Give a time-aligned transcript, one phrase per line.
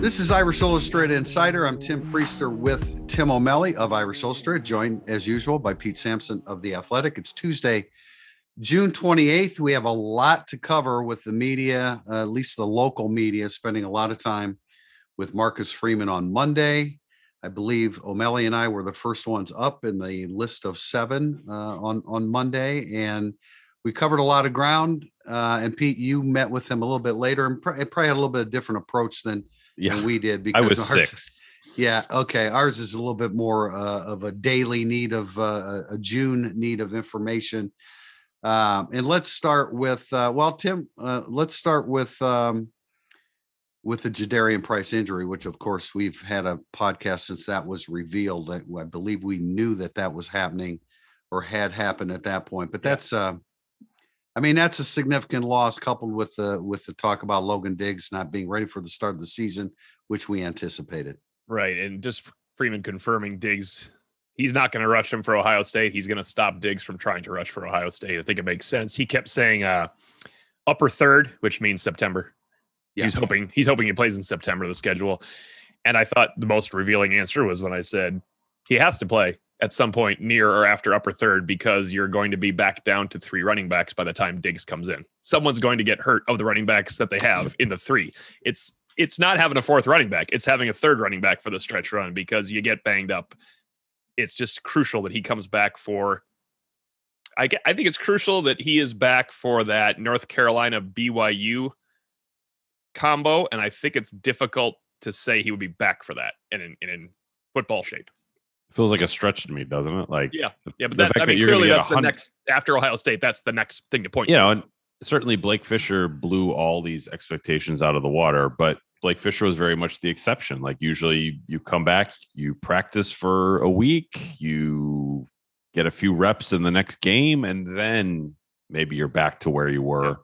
[0.00, 1.66] This is Irish Illustrated Insider.
[1.66, 6.40] I'm Tim Prister with Tim O'Malley of Irish Illustrated, joined as usual by Pete Sampson
[6.46, 7.18] of The Athletic.
[7.18, 7.88] It's Tuesday,
[8.60, 9.58] June 28th.
[9.58, 13.48] We have a lot to cover with the media, uh, at least the local media,
[13.48, 14.58] spending a lot of time
[15.16, 17.00] with Marcus Freeman on Monday.
[17.42, 21.42] I believe O'Malley and I were the first ones up in the list of seven
[21.48, 23.34] uh, on on Monday, and
[23.84, 25.06] we covered a lot of ground.
[25.26, 28.12] Uh, and Pete, you met with him a little bit later, and pr- probably had
[28.12, 29.44] a little bit of different approach than,
[29.78, 31.40] Yeah, we did I because was ours- six.
[31.76, 32.48] Yeah, okay.
[32.48, 36.52] Ours is a little bit more uh, of a daily need of uh, a June
[36.56, 37.72] need of information.
[38.42, 40.88] Um, and let's start with uh, well, Tim.
[40.98, 42.68] Uh, let's start with um,
[43.84, 47.88] with the Jadarian Price injury, which of course we've had a podcast since that was
[47.88, 48.50] revealed.
[48.50, 50.80] I, I believe we knew that that was happening
[51.30, 52.72] or had happened at that point.
[52.72, 53.34] But that's uh,
[54.38, 58.12] I mean, that's a significant loss coupled with the with the talk about Logan Diggs
[58.12, 59.72] not being ready for the start of the season,
[60.06, 61.16] which we anticipated.
[61.48, 61.76] Right.
[61.76, 63.90] And just Freeman confirming Diggs,
[64.34, 65.92] he's not going to rush him for Ohio State.
[65.92, 68.16] He's going to stop Diggs from trying to rush for Ohio State.
[68.16, 68.94] I think it makes sense.
[68.94, 69.88] He kept saying uh,
[70.68, 72.32] upper third, which means September.
[72.94, 73.06] Yeah.
[73.06, 75.20] He's hoping he's hoping he plays in September, the schedule.
[75.84, 78.22] And I thought the most revealing answer was when I said
[78.68, 82.30] he has to play at some point near or after upper third because you're going
[82.30, 85.04] to be back down to three running backs by the time Diggs comes in.
[85.22, 88.12] Someone's going to get hurt of the running backs that they have in the three.
[88.42, 90.28] It's it's not having a fourth running back.
[90.32, 93.34] It's having a third running back for the stretch run because you get banged up.
[94.16, 96.24] It's just crucial that he comes back for.
[97.36, 101.70] I, I think it's crucial that he is back for that North Carolina BYU
[102.94, 106.60] combo, and I think it's difficult to say he would be back for that and
[106.60, 107.08] in, and in
[107.54, 108.10] football shape.
[108.72, 110.10] Feels like a stretch to me, doesn't it?
[110.10, 113.20] Like, Yeah, yeah, but that, I mean, clearly that's the next after Ohio State.
[113.20, 114.40] That's the next thing to point you to.
[114.40, 114.62] know, and
[115.02, 119.56] certainly Blake Fisher blew all these expectations out of the water, but Blake Fisher was
[119.56, 120.60] very much the exception.
[120.60, 125.28] Like, usually you come back, you practice for a week, you
[125.74, 128.34] get a few reps in the next game, and then
[128.68, 130.18] maybe you're back to where you were.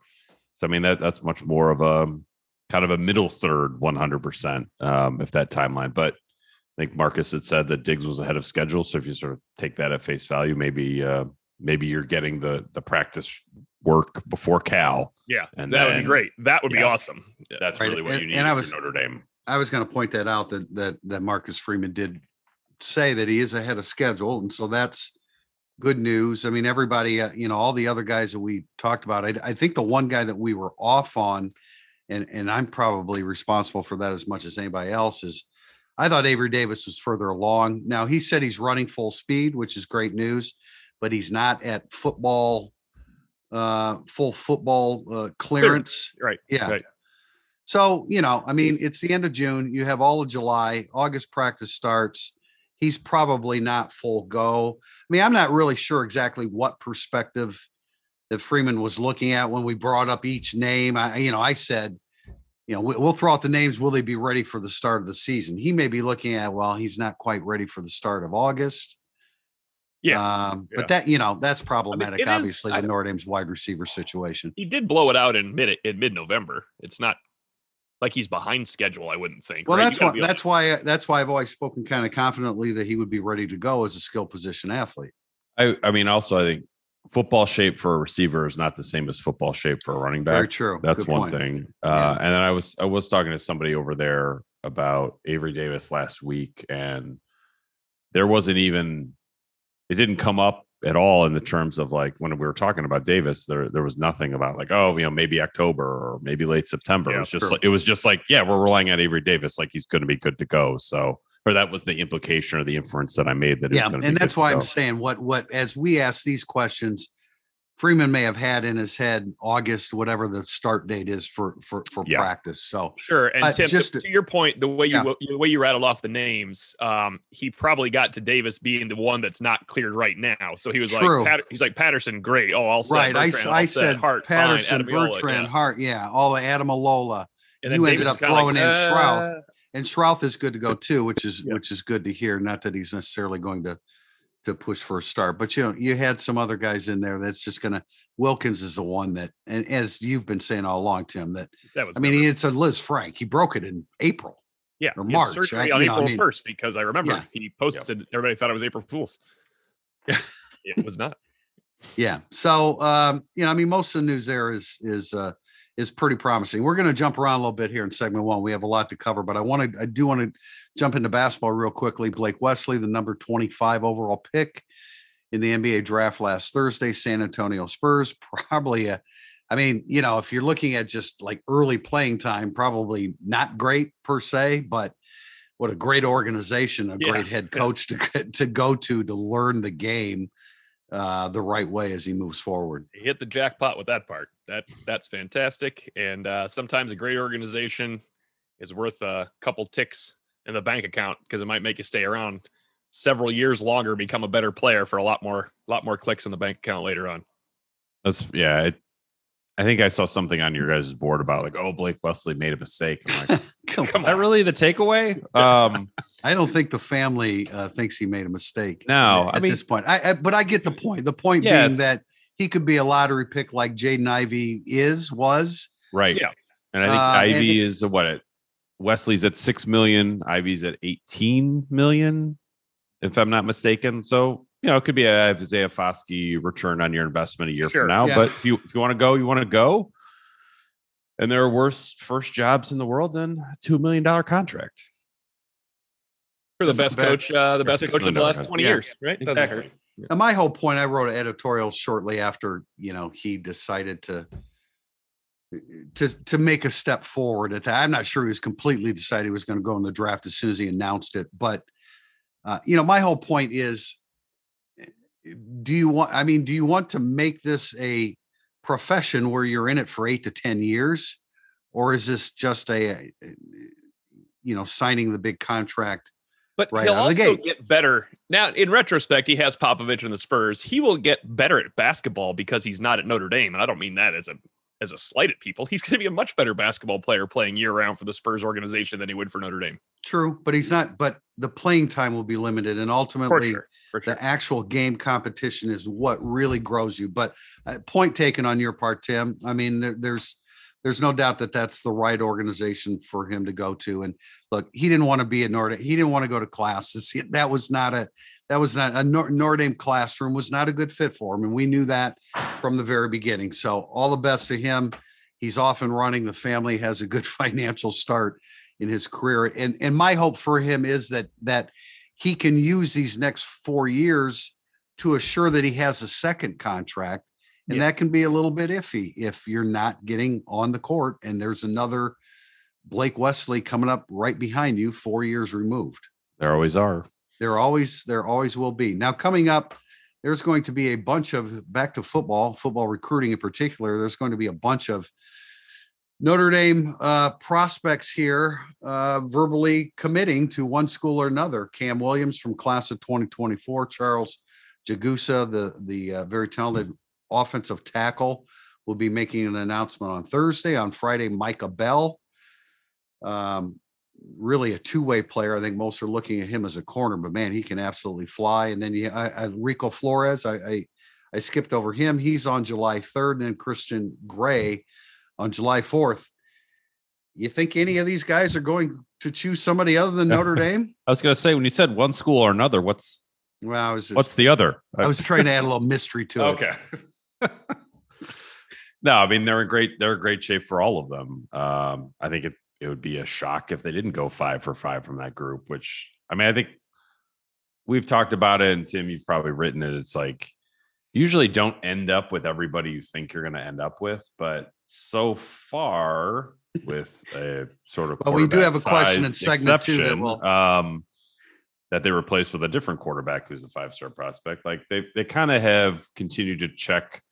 [0.58, 2.06] So, I mean, that that's much more of a
[2.70, 5.94] kind of a middle third 100% um, if that timeline.
[5.94, 6.16] But
[6.76, 8.82] I think Marcus had said that Diggs was ahead of schedule.
[8.82, 11.24] So if you sort of take that at face value, maybe uh,
[11.60, 13.42] maybe you're getting the the practice
[13.82, 15.12] work before Cal.
[15.28, 16.32] Yeah, And that would be great.
[16.38, 17.22] That would be awesome.
[17.60, 19.22] That's Right, really what and- you need and I was- Notre Dame.
[19.46, 22.18] I was going to point that out that that that Marcus Freeman did
[22.80, 25.12] say that he is ahead of schedule, and so that's
[25.80, 26.46] good news.
[26.46, 29.24] I mean, everybody, uh, you know, all the other guys that we talked about.
[29.26, 31.52] I, I think the one guy that we were off on,
[32.08, 35.44] and and I'm probably responsible for that as much as anybody else is.
[35.96, 37.82] I thought Avery Davis was further along.
[37.86, 40.54] Now he said he's running full speed, which is great news,
[41.00, 42.72] but he's not at football,
[43.52, 46.10] uh, full football uh, clearance.
[46.20, 46.38] Right.
[46.48, 46.70] Yeah.
[46.70, 46.84] Right.
[47.64, 49.72] So, you know, I mean, it's the end of June.
[49.72, 52.34] You have all of July, August practice starts.
[52.78, 54.78] He's probably not full go.
[54.82, 57.66] I mean, I'm not really sure exactly what perspective
[58.28, 60.96] that Freeman was looking at when we brought up each name.
[60.96, 61.98] I, you know, I said,
[62.66, 63.78] you know, we, we'll throw out the names.
[63.78, 65.56] Will they be ready for the start of the season?
[65.58, 68.96] He may be looking at, well, he's not quite ready for the start of August.
[70.02, 70.20] Yeah.
[70.50, 70.76] Um, Yeah.
[70.76, 73.86] but that, you know, that's problematic, it is- obviously, I- with Notre Dame's wide receiver
[73.86, 74.52] situation.
[74.56, 76.66] he did blow it out in mid in mid November.
[76.80, 77.16] It's not
[78.00, 79.08] like he's behind schedule.
[79.08, 79.66] I wouldn't think.
[79.68, 79.98] Well, right?
[79.98, 82.96] You why that's to- why that's why I've always spoken kind of confidently that he
[82.96, 85.12] would be ready to go as a skill position athlete.
[85.56, 86.66] I, I mean, also, I think
[87.12, 90.24] football shape for a receiver is not the same as football shape for a running
[90.24, 90.34] back.
[90.34, 90.80] Very true.
[90.82, 91.34] That's Good one point.
[91.34, 91.66] thing.
[91.82, 92.10] Uh, Yeah.
[92.12, 96.22] And then I was I was talking to somebody over there about Avery Davis last
[96.22, 97.18] week, and
[98.12, 99.14] there wasn't even
[99.90, 102.84] it didn't come up at all in the terms of like when we were talking
[102.84, 103.44] about Davis.
[103.46, 107.10] There there was nothing about like oh you know maybe October or maybe late September.
[107.10, 109.58] Yeah, it was just like, it was just like yeah we're relying on Avery Davis
[109.58, 110.78] like he's going to be good to go.
[110.78, 114.16] So or that was the implication or the inference that I made that Yeah, and
[114.16, 117.10] that's why I'm saying what what as we ask these questions,
[117.76, 121.82] Freeman may have had in his head August, whatever the start date is for for
[121.92, 122.18] for Yeah.
[122.18, 122.62] practice.
[122.62, 125.12] So Sure, and Uh, Tim, to- just- to, your point, the way you Yeah.
[125.28, 128.96] the way you rattled off the names, um, he probably got to Davis being the
[128.96, 130.54] one that's not cleared right now.
[130.56, 131.24] So he was True.
[131.24, 132.54] like, Pat, he's like Patterson, great.
[132.54, 132.94] Oh, all set.
[132.96, 133.80] right, I, s- Bertrand, all I set.
[133.80, 135.50] said Hart, Patterson, Ademilola, Bertrand, yeah.
[135.50, 137.26] Hart, yeah, all the Ademilola,
[137.64, 139.40] And then you ended Davis up is kinda throwing in Schrauth.
[139.74, 141.54] "Uh, and Schrauth is good to go too, which is Yeah.
[141.54, 142.38] which is good to hear.
[142.38, 143.78] Not that he's necessarily going to
[144.44, 147.18] to push for a start, but you know, you had some other guys in there
[147.18, 147.82] that's just gonna.
[148.18, 151.86] Wilkins is the one that, and as you've been saying all along, Tim, that That
[151.86, 153.16] was I mean, never- it's a Lisfranc.
[153.16, 154.42] He broke it in April.
[154.80, 155.72] yeah, or March, surgery right?
[155.72, 157.24] on You know, I April mean- first because I remember Yeah.
[157.32, 158.06] he posted.
[158.12, 159.18] Everybody thought it was April Fool's.
[160.06, 160.18] Yeah.
[160.64, 161.16] it was not.
[161.96, 162.20] Yeah.
[162.30, 165.32] So um, you know, I mean, most of the news there is is uh
[165.76, 166.62] is pretty promising.
[166.62, 168.42] We're going to jump around a little bit here in segment one.
[168.42, 170.40] We have a lot to cover, but I want to I do want to
[170.78, 172.10] jump into basketball real quickly.
[172.10, 174.62] Blake Wesley, the number 25 overall pick
[175.32, 178.14] in the NBA draft last Thursday, San Antonio Spurs,
[178.48, 179.00] probably a
[179.50, 183.58] I mean, you know, if you're looking at just like early playing time, probably not
[183.58, 184.94] great per se, but
[185.58, 187.12] what a great organization, a Yeah.
[187.12, 187.96] great head coach to
[188.32, 190.30] to go to to learn the game
[190.92, 192.86] uh, the right way as he moves forward.
[192.92, 194.28] He hit the jackpot with that part.
[194.48, 195.90] That that's fantastic.
[195.96, 198.00] And uh, sometimes a great organization
[198.60, 202.04] is worth a couple ticks in the bank account because it might make you stay
[202.04, 202.46] around
[202.90, 206.30] several years longer, become a better player for a lot more lot more clicks in
[206.30, 207.24] the bank account later on.
[208.04, 208.64] That's yeah.
[208.64, 208.74] It,
[209.56, 212.52] I think I saw something on your guys' board about like, oh, Blake Wesley made
[212.52, 213.02] a mistake.
[213.08, 215.22] I'm like, Come Come is that really the takeaway?
[215.36, 215.90] Um,
[216.24, 218.84] I don't think the family uh, thinks he made a mistake.
[218.88, 221.04] no, at I mean, this point, I, I but I get the point.
[221.04, 222.02] The point Yeah, being that
[222.38, 225.68] he could be a lottery pick like Jaden Ivey is was.
[225.92, 226.16] right.
[226.20, 226.30] Yeah.
[226.72, 228.06] And I think Uh, and Ivey it- is a, what?
[228.06, 228.22] It,
[228.80, 230.20] Wesley's at six million.
[230.26, 232.36] Ivey's at eighteen million,
[233.02, 234.02] if I'm not mistaken.
[234.04, 237.68] So you know, it could be a Isaiah Foskey return on your investment a year
[237.70, 238.06] Sure, from now.
[238.06, 238.14] yeah.
[238.16, 239.92] But if you if you want to go, you want to go.
[241.20, 244.82] And there are worse first jobs in the world than a two million dollar contract.
[246.58, 248.68] For the That's best coach, uh, the best coach of the last 20 Yeah.
[248.70, 249.20] years, right?
[249.20, 250.16] Doesn't Exactly.
[250.16, 254.26] Now, my whole point, I wrote an editorial shortly after you know he decided to
[255.54, 255.58] uh,
[255.94, 257.52] to to make a step forward.
[257.52, 259.82] At that, I'm not sure he was completely decided he was going to go in
[259.82, 261.28] the draft as soon as he announced it.
[261.36, 261.62] But
[262.44, 263.98] uh, you know, my whole point is,
[264.80, 264.86] eh,
[265.62, 266.12] do you want?
[266.12, 268.16] I mean, do you want to make this a
[268.62, 271.18] profession where you're in it for eight to ten years,
[271.72, 273.28] or is this just a eh, eh,
[274.42, 276.10] you know signing the big contract?
[276.56, 278.08] But right he'll out of the also get better.
[278.30, 280.62] Now, in retrospect, he has Popovich and the Spurs.
[280.62, 283.54] He will get better at basketball because he's not at Notre Dame.
[283.54, 284.34] And I don't mean that as a
[284.80, 285.66] as a slight at people.
[285.66, 288.44] He's going to be a much better basketball player playing year round for the Spurs
[288.44, 289.78] organization than he would for Notre Dame.
[290.04, 290.98] True, but he's not.
[290.98, 293.68] But the playing time will be limited, and For ultimately, sure.
[293.90, 294.14] For sure.
[294.14, 297.08] the actual game competition is what really grows you.
[297.08, 297.34] But
[297.66, 299.38] uh, point taken on your part, Tim.
[299.44, 300.36] I mean, there, there's
[300.84, 304.02] there's no doubt that that's the right organization for him to go to.
[304.02, 304.14] And
[304.52, 305.76] look, he didn't want to be at Notre.
[305.76, 307.12] He didn't want to go to classes.
[307.30, 308.08] That was not a
[308.50, 311.54] that was not a Notre Dame classroom was not a good fit for him, and
[311.54, 312.18] we knew that
[312.60, 313.52] from the very beginning.
[313.52, 314.92] So all the best to him.
[315.38, 316.24] He's off and running.
[316.24, 318.40] The family has a good financial start
[318.78, 321.70] in his career, and and my hope for him is that that
[322.14, 324.54] he can use these next four years
[324.98, 327.28] to assure that he has a second contract.
[327.68, 327.92] And Yes.
[327.92, 331.40] that can be a little bit iffy if you're not getting on the court and
[331.40, 332.16] there's another
[332.84, 336.06] Blake Wesley coming up right behind you, four years removed.
[336.38, 337.06] There always are.
[337.40, 338.94] There always, there always will be.
[338.94, 339.74] Now, coming up,
[340.22, 343.98] there's going to be a bunch of back to football, football recruiting in particular.
[343.98, 345.10] There's going to be a bunch of
[346.20, 351.66] Notre Dame uh, prospects here uh, verbally committing to one school or another.
[351.66, 354.38] Cam Williams from class of 2024, Charles
[354.88, 356.92] Jagusa, the the uh, very talented
[357.40, 358.46] offensive tackle,
[358.86, 360.76] will be making an announcement on Thursday.
[360.76, 362.20] On Friday, Micah Bell,
[363.22, 363.80] um,
[364.38, 365.56] really a two way player.
[365.56, 368.26] I think most are looking at him as a corner, but man, he can absolutely
[368.26, 368.68] fly.
[368.68, 370.84] And then you, I, I, Rico Flores, I, I
[371.34, 372.18] I skipped over him.
[372.18, 374.84] He's on July 3rd, and then Christian Gray
[375.36, 376.28] on July 4th.
[377.34, 380.94] You think any of these guys are going to choose somebody other than Notre Dame?
[381.06, 383.20] I was going to say when you said one school or another, what's
[383.60, 384.80] Well, I was just, what's the other?
[384.96, 386.48] I was trying to add a little mystery to it.
[386.50, 386.72] okay.
[389.02, 391.48] no, I mean they're in great they're in great shape for all of them.
[391.52, 394.74] Um, I think it it would be a shock if they didn't go five for
[394.74, 395.64] five from that group.
[395.68, 396.68] Which I mean, I think
[397.86, 399.94] we've talked about it, and Tim, you've probably written it.
[399.94, 400.48] It's like
[401.12, 404.70] usually don't end up with everybody you think you're going to end up with, but
[404.86, 409.98] so far with a sort of Well, we do have a question in segment two
[409.98, 411.04] that will- um,
[411.90, 414.64] that they replaced with a different quarterback who's a five star prospect.
[414.64, 417.22] Like they they kind of have continued to check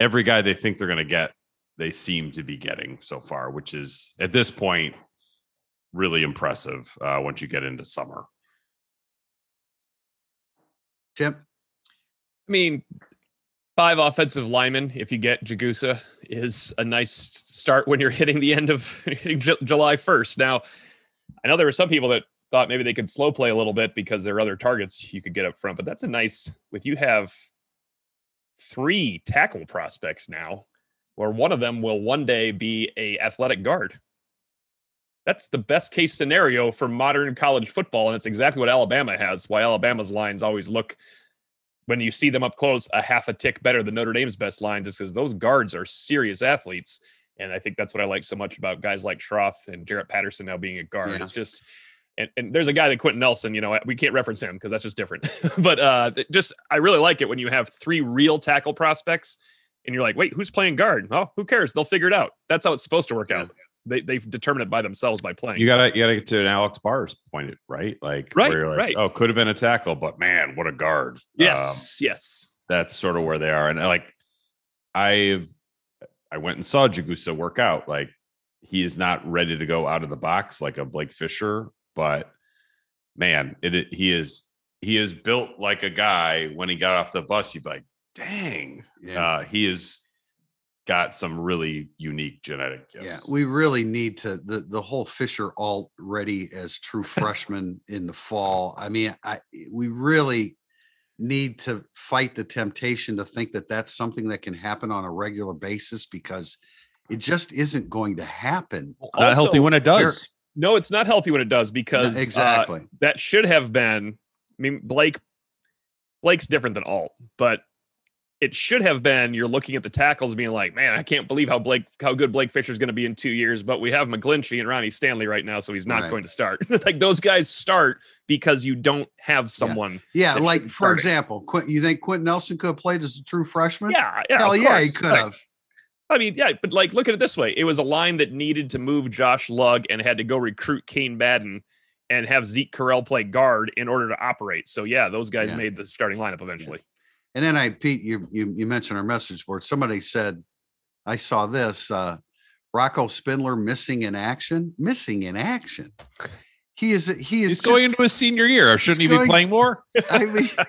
[0.00, 1.32] every guy they think they're going to get.
[1.76, 4.96] They seem to be getting so far, which is at this point
[5.92, 6.92] really impressive.
[7.00, 8.24] Uh, once you get into summer,
[11.14, 12.82] Tim, I mean,
[13.76, 18.54] five offensive linemen, if you get Jagusa, is a nice start when you're hitting the
[18.54, 20.38] end of July 1st.
[20.38, 20.62] Now,
[21.44, 23.72] I know there were some people that thought maybe they could slow play a little
[23.72, 26.52] bit because there are other targets you could get up front, but that's a nice,
[26.72, 27.32] with you have
[28.60, 30.66] three tackle prospects now,
[31.16, 33.98] where one of them will one day be a athletic guard.
[35.26, 39.48] That's the best case scenario for modern college football, and it's exactly what Alabama has.
[39.48, 40.96] Why Alabama's lines always look
[41.86, 44.60] when you see them up close, a half a tick better than Notre Dame's best
[44.60, 47.00] lines is because those guards are serious athletes.
[47.38, 50.08] And I think that's what I like so much about guys like Schrauth and Jarrett
[50.08, 51.10] Patterson now being a guard.
[51.10, 51.22] Yeah.
[51.22, 51.62] It's just,
[52.18, 54.70] and, and there's a guy that Quenton Nelson, you know, we can't reference him because
[54.70, 55.26] that's just different.
[55.58, 59.38] but uh, just, I really like it when you have three real tackle prospects
[59.86, 61.08] and you're like, wait, who's playing guard?
[61.10, 61.72] Oh, who cares?
[61.72, 62.32] They'll figure it out.
[62.48, 63.50] That's how it's supposed to work out.
[63.86, 65.60] They, they've determined it by themselves by playing.
[65.60, 67.96] You gotta you gotta get to an Alex Bars point, right?
[68.02, 68.96] Like Right, where you're like, right.
[68.96, 71.14] oh, could have been a tackle, but man, what a guard.
[71.14, 72.48] Um, yes, yes.
[72.68, 73.70] that's sort of where they are.
[73.70, 74.04] And like
[74.94, 75.46] I
[76.30, 77.88] I went and saw Jagusa work out.
[77.88, 78.10] Like
[78.60, 82.30] he is not ready to go out of the box like a Blake Fisher, but
[83.16, 84.44] man, it, it- he is
[84.80, 87.52] he is built like a guy when he got off the bus.
[87.52, 89.20] You'd be like, dang, Yeah.
[89.26, 90.06] uh, he has
[90.86, 93.04] got some really unique genetic gifts.
[93.04, 98.06] Yeah, we really need to the the whole Fisher alt ready as true freshman in
[98.06, 98.74] the fall.
[98.78, 99.40] I mean, I
[99.72, 100.56] we really
[101.18, 105.10] need to fight the temptation to think that that's something that can happen on a
[105.10, 106.56] regular basis because
[107.10, 108.94] it just isn't going to happen.
[109.18, 110.28] not healthy when it does.
[110.60, 112.86] No, it's not healthy when it does because uh, exactly.
[113.00, 114.18] that should have been.
[114.18, 115.18] I mean, Blake.
[116.20, 117.60] Blake's different than Alt, but
[118.40, 119.34] it should have been.
[119.34, 122.32] You're looking at the tackles, being like, "Man, I can't believe how Blake, how good
[122.32, 125.28] Blake Fisher's going to be in two years." But we have McGlinchey and Ronnie Stanley
[125.28, 126.10] right now, so he's not Right.
[126.10, 126.68] going to start.
[126.84, 130.02] like those guys start because you don't have someone.
[130.12, 130.96] yeah, that like for starting.
[130.96, 133.92] example, Quint, you think Quenton Nelson could have played as a true freshman?
[133.92, 135.36] Yeah, yeah, Hell yeah, he could have.
[136.10, 138.32] I mean, yeah, but like, look at it this way: it was a line that
[138.32, 141.62] needed to move Josh Lugg and had to go recruit Cain Madden
[142.10, 144.68] and have Zeke Correll play guard in order to operate.
[144.68, 145.56] So yeah, those guys Yeah.
[145.58, 146.78] made the starting lineup eventually.
[147.34, 149.62] And then I, Pete, you you you mentioned our message board.
[149.64, 150.42] Somebody said,
[151.04, 151.90] I saw this.
[151.90, 152.16] Uh,
[152.74, 154.74] Rocco Spindler missing in action.
[154.78, 155.92] Missing in action.
[156.74, 157.06] He is.
[157.08, 158.78] He is He's going into his senior year.
[158.78, 159.82] Shouldn't he be going- playing more?
[160.10, 160.66] I mean, I-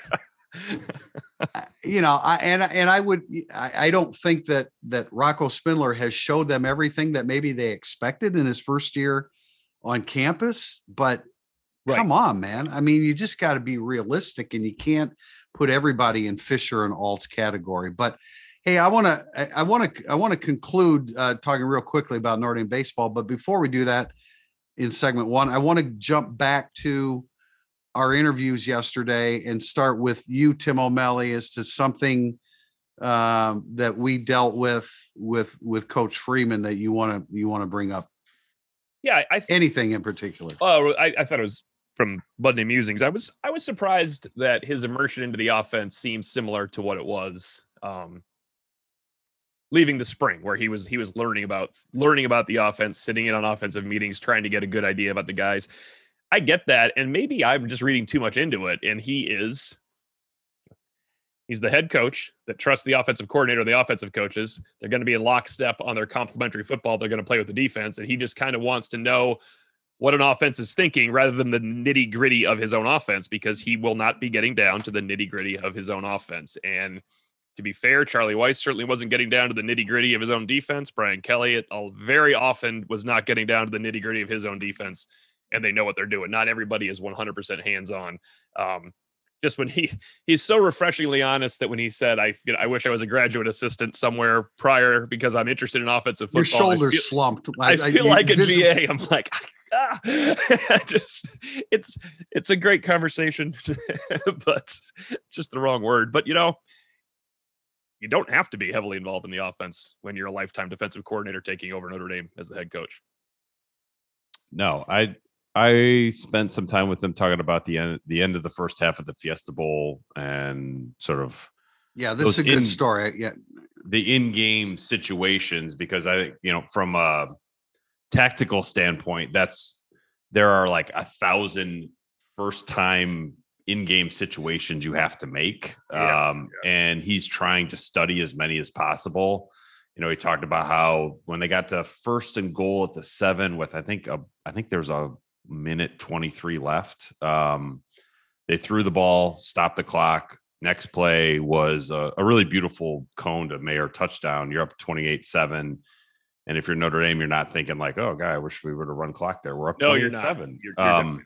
[1.83, 3.21] you know, I and I- and I would.
[3.53, 7.71] I, I don't think that that Rocco Spindler has showed them everything that maybe they
[7.71, 9.29] expected in his first year
[9.83, 10.81] on campus.
[10.87, 11.23] But
[11.85, 11.97] Right.
[11.97, 12.67] come on, man.
[12.67, 15.13] I mean, you just got to be realistic, and you can't
[15.55, 17.89] put everybody in Fisher and Alt's category.
[17.89, 18.17] But
[18.63, 19.25] hey, I want to.
[19.57, 20.09] I want to.
[20.11, 23.09] I want to conclude uh, talking real quickly about Notre Dame baseball.
[23.09, 24.11] But before we do that,
[24.77, 27.25] in segment one, I want to jump back to
[27.95, 32.39] our interviews yesterday and start with you, Tim O'Malley, as to something
[33.01, 37.63] um, that we dealt with with with Coach Freeman that you want to you want
[37.63, 38.09] to bring up.
[39.03, 40.53] yeah, I, th- Anything in particular?
[40.61, 41.63] oh, I, I thought it was
[41.95, 43.01] from Budney Musings.
[43.01, 46.97] I was I was surprised that his immersion into the offense seemed similar to what
[46.97, 48.21] it was um,
[49.71, 53.27] leaving the spring, where he was he was learning about learning about the offense, sitting
[53.27, 55.67] in on offensive meetings, trying to get a good idea about the guys.
[56.31, 58.79] I get that, and maybe I'm just reading too much into it.
[58.83, 59.77] And he is
[61.47, 64.61] he's the head coach that trusts the offensive coordinator, the offensive coaches.
[64.79, 66.97] They're going to be in lockstep on their complementary football.
[66.97, 69.37] They're going to play with the defense, and he just kind of wants to know
[69.97, 73.59] what an offense is thinking rather than the nitty gritty of his own offense because
[73.59, 76.57] he will not be getting down to the nitty gritty of his own offense.
[76.63, 77.01] And
[77.57, 80.29] to be fair, Charlie Weis certainly wasn't getting down to the nitty gritty of his
[80.29, 80.89] own defense.
[80.89, 81.65] Brian Kelly
[81.97, 85.05] very often was not getting down to the nitty gritty of his own defense,
[85.51, 86.31] and they know what they're doing.
[86.31, 88.19] Not everybody is 100% hands on.
[88.55, 88.91] Um,
[89.41, 89.91] just when he
[90.25, 93.01] he's so refreshingly honest that when he said, "I you know, I wish I was
[93.01, 97.01] a graduate assistant somewhere prior because I'm interested in offensive Your football." I shoulders feel-
[97.01, 97.49] slumped.
[97.59, 98.87] I feel you like a visi- GA.
[98.87, 99.33] I'm like,
[99.73, 99.99] ah,
[100.85, 101.27] just
[101.71, 101.97] it's
[102.31, 103.55] it's a great conversation,
[104.45, 104.77] but
[105.31, 106.11] just the wrong word.
[106.11, 106.55] But you know,
[107.99, 111.03] you don't have to be heavily involved in the offense when you're a lifetime defensive
[111.03, 113.01] coordinator taking over Notre Dame as the head coach.
[114.51, 115.15] No, I
[115.55, 118.79] I spent some time with them talking about the end the end of the first
[118.79, 121.49] half of the Fiesta Bowl and sort of
[121.95, 123.13] Yeah, this is a good in- story.
[123.19, 123.31] Yeah,
[123.85, 127.29] the in-game situations because I you know from a
[128.11, 129.77] tactical standpoint that's
[130.31, 131.89] there are like a thousand
[132.37, 133.33] first time
[133.67, 138.57] in-game situations you have to make Yes, um and he's trying to study as many
[138.57, 139.51] as possible
[139.95, 143.03] you know he talked about how when they got to first and goal at the
[143.03, 145.11] seven with i think a, i think there's a
[145.49, 147.11] minute 23 left.
[147.21, 147.83] Um
[148.47, 150.37] they threw the ball stopped the clock.
[150.61, 154.51] Next play was a, a really beautiful Coan to Mayer touchdown.
[154.51, 155.77] You're up 28-7
[156.47, 158.87] and if you're notre dame you're not thinking like oh guy, i wish we would
[158.87, 159.55] have run clock there.
[159.55, 160.23] We're up No, 28-7 you're not.
[160.23, 161.25] You're, you're definitely um,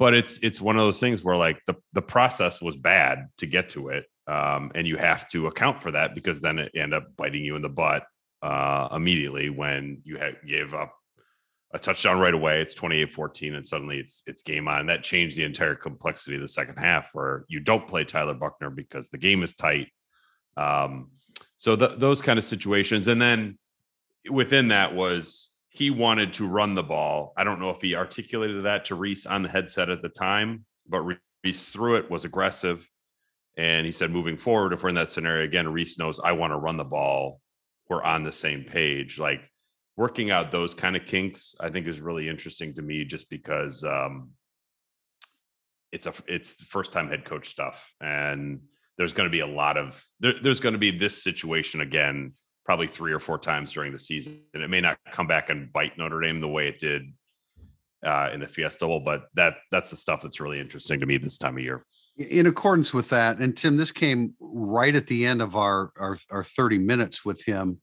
[0.00, 3.46] but it's it's one of those things where like the the process was bad to
[3.46, 6.94] get to it um, and you have to account for that because then it end
[6.94, 8.04] up biting you in the butt
[8.42, 10.94] uh, immediately when you ha- gave up
[11.72, 12.60] a touchdown right away.
[12.60, 14.86] It's 28-14, and suddenly it's it's game on.
[14.86, 18.70] That changed the entire complexity of the second half, where you don't play Tyler Buchner
[18.70, 19.88] because the game is tight.
[20.56, 21.10] Um,
[21.56, 23.58] so th- those kind of situations, and then
[24.28, 27.32] within that was he wanted to run the ball.
[27.36, 30.64] I don't know if he articulated that to Rees on the headset at the time,
[30.88, 31.02] but
[31.44, 32.88] Rees threw it was aggressive,
[33.56, 36.52] and he said, moving forward, if we're in that scenario again, Rees knows I want
[36.52, 37.40] to run the ball.
[37.88, 39.40] We're on the same page, like
[40.00, 43.84] working out those kind of kinks i think is really interesting to me just because
[43.84, 44.30] um
[45.92, 48.60] it's a it's first time head coach stuff and
[48.96, 52.32] there's going to be a lot of there, there's going to be this situation again
[52.64, 55.70] probably three or four times during the season and it may not come back and
[55.70, 57.02] bite notre dame the way it did
[58.06, 61.18] uh, in the fiesta bowl but that that's the stuff that's really interesting to me
[61.18, 61.84] this time of year.
[62.16, 66.16] In accordance with that and tim this came right at the end of our our,
[66.30, 67.82] our 30 minutes with him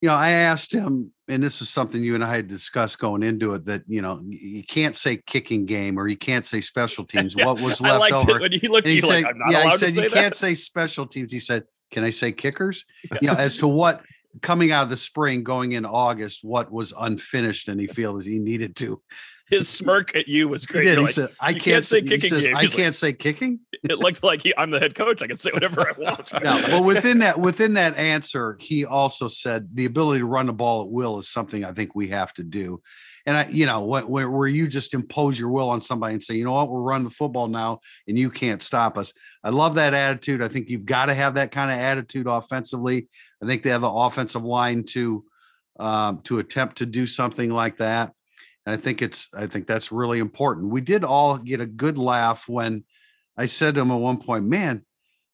[0.00, 3.22] you know, I asked him, and this was something you and I had discussed going
[3.22, 7.04] into it that you know you can't say kicking game or you can't say special
[7.12, 7.34] teams.
[7.36, 8.40] Yeah, what was I left over?
[8.40, 10.02] when he looked And he said, like, I'm not "Yeah," allowed he said to say
[10.04, 10.14] you that.
[10.14, 11.32] can't say special teams.
[11.32, 12.84] He said, "Can I say kickers?"
[13.20, 14.02] You know, as to what
[14.40, 18.38] coming out of the spring, going in August, what was unfinished, and he feels he
[18.38, 19.02] needed to.
[19.50, 20.98] His smirk at you was He did.
[20.98, 23.12] He like, said, "I can't, can't say say." He kicking says, game." "I can't say
[23.12, 25.22] kicking." it looked like he, I'm the head coach.
[25.22, 26.32] I can say whatever I want.
[26.42, 30.52] No, but within that within that answer, he also said the ability to run the
[30.52, 32.80] ball at will is something I think we have to do.
[33.26, 36.34] And I, you know, where, where you just impose your will on somebody and say,
[36.34, 39.12] you know what, we're running the football now, and you can't stop us.
[39.44, 40.42] I love that attitude.
[40.42, 43.08] I think you've got to have that kind of attitude offensively.
[43.42, 45.24] I think they have the offensive line to
[45.78, 48.12] um, to attempt to do something like that.
[48.68, 50.68] And I think it's I think that's really important.
[50.68, 52.84] We did all get a good laugh when
[53.34, 54.84] I said to him at one point, man,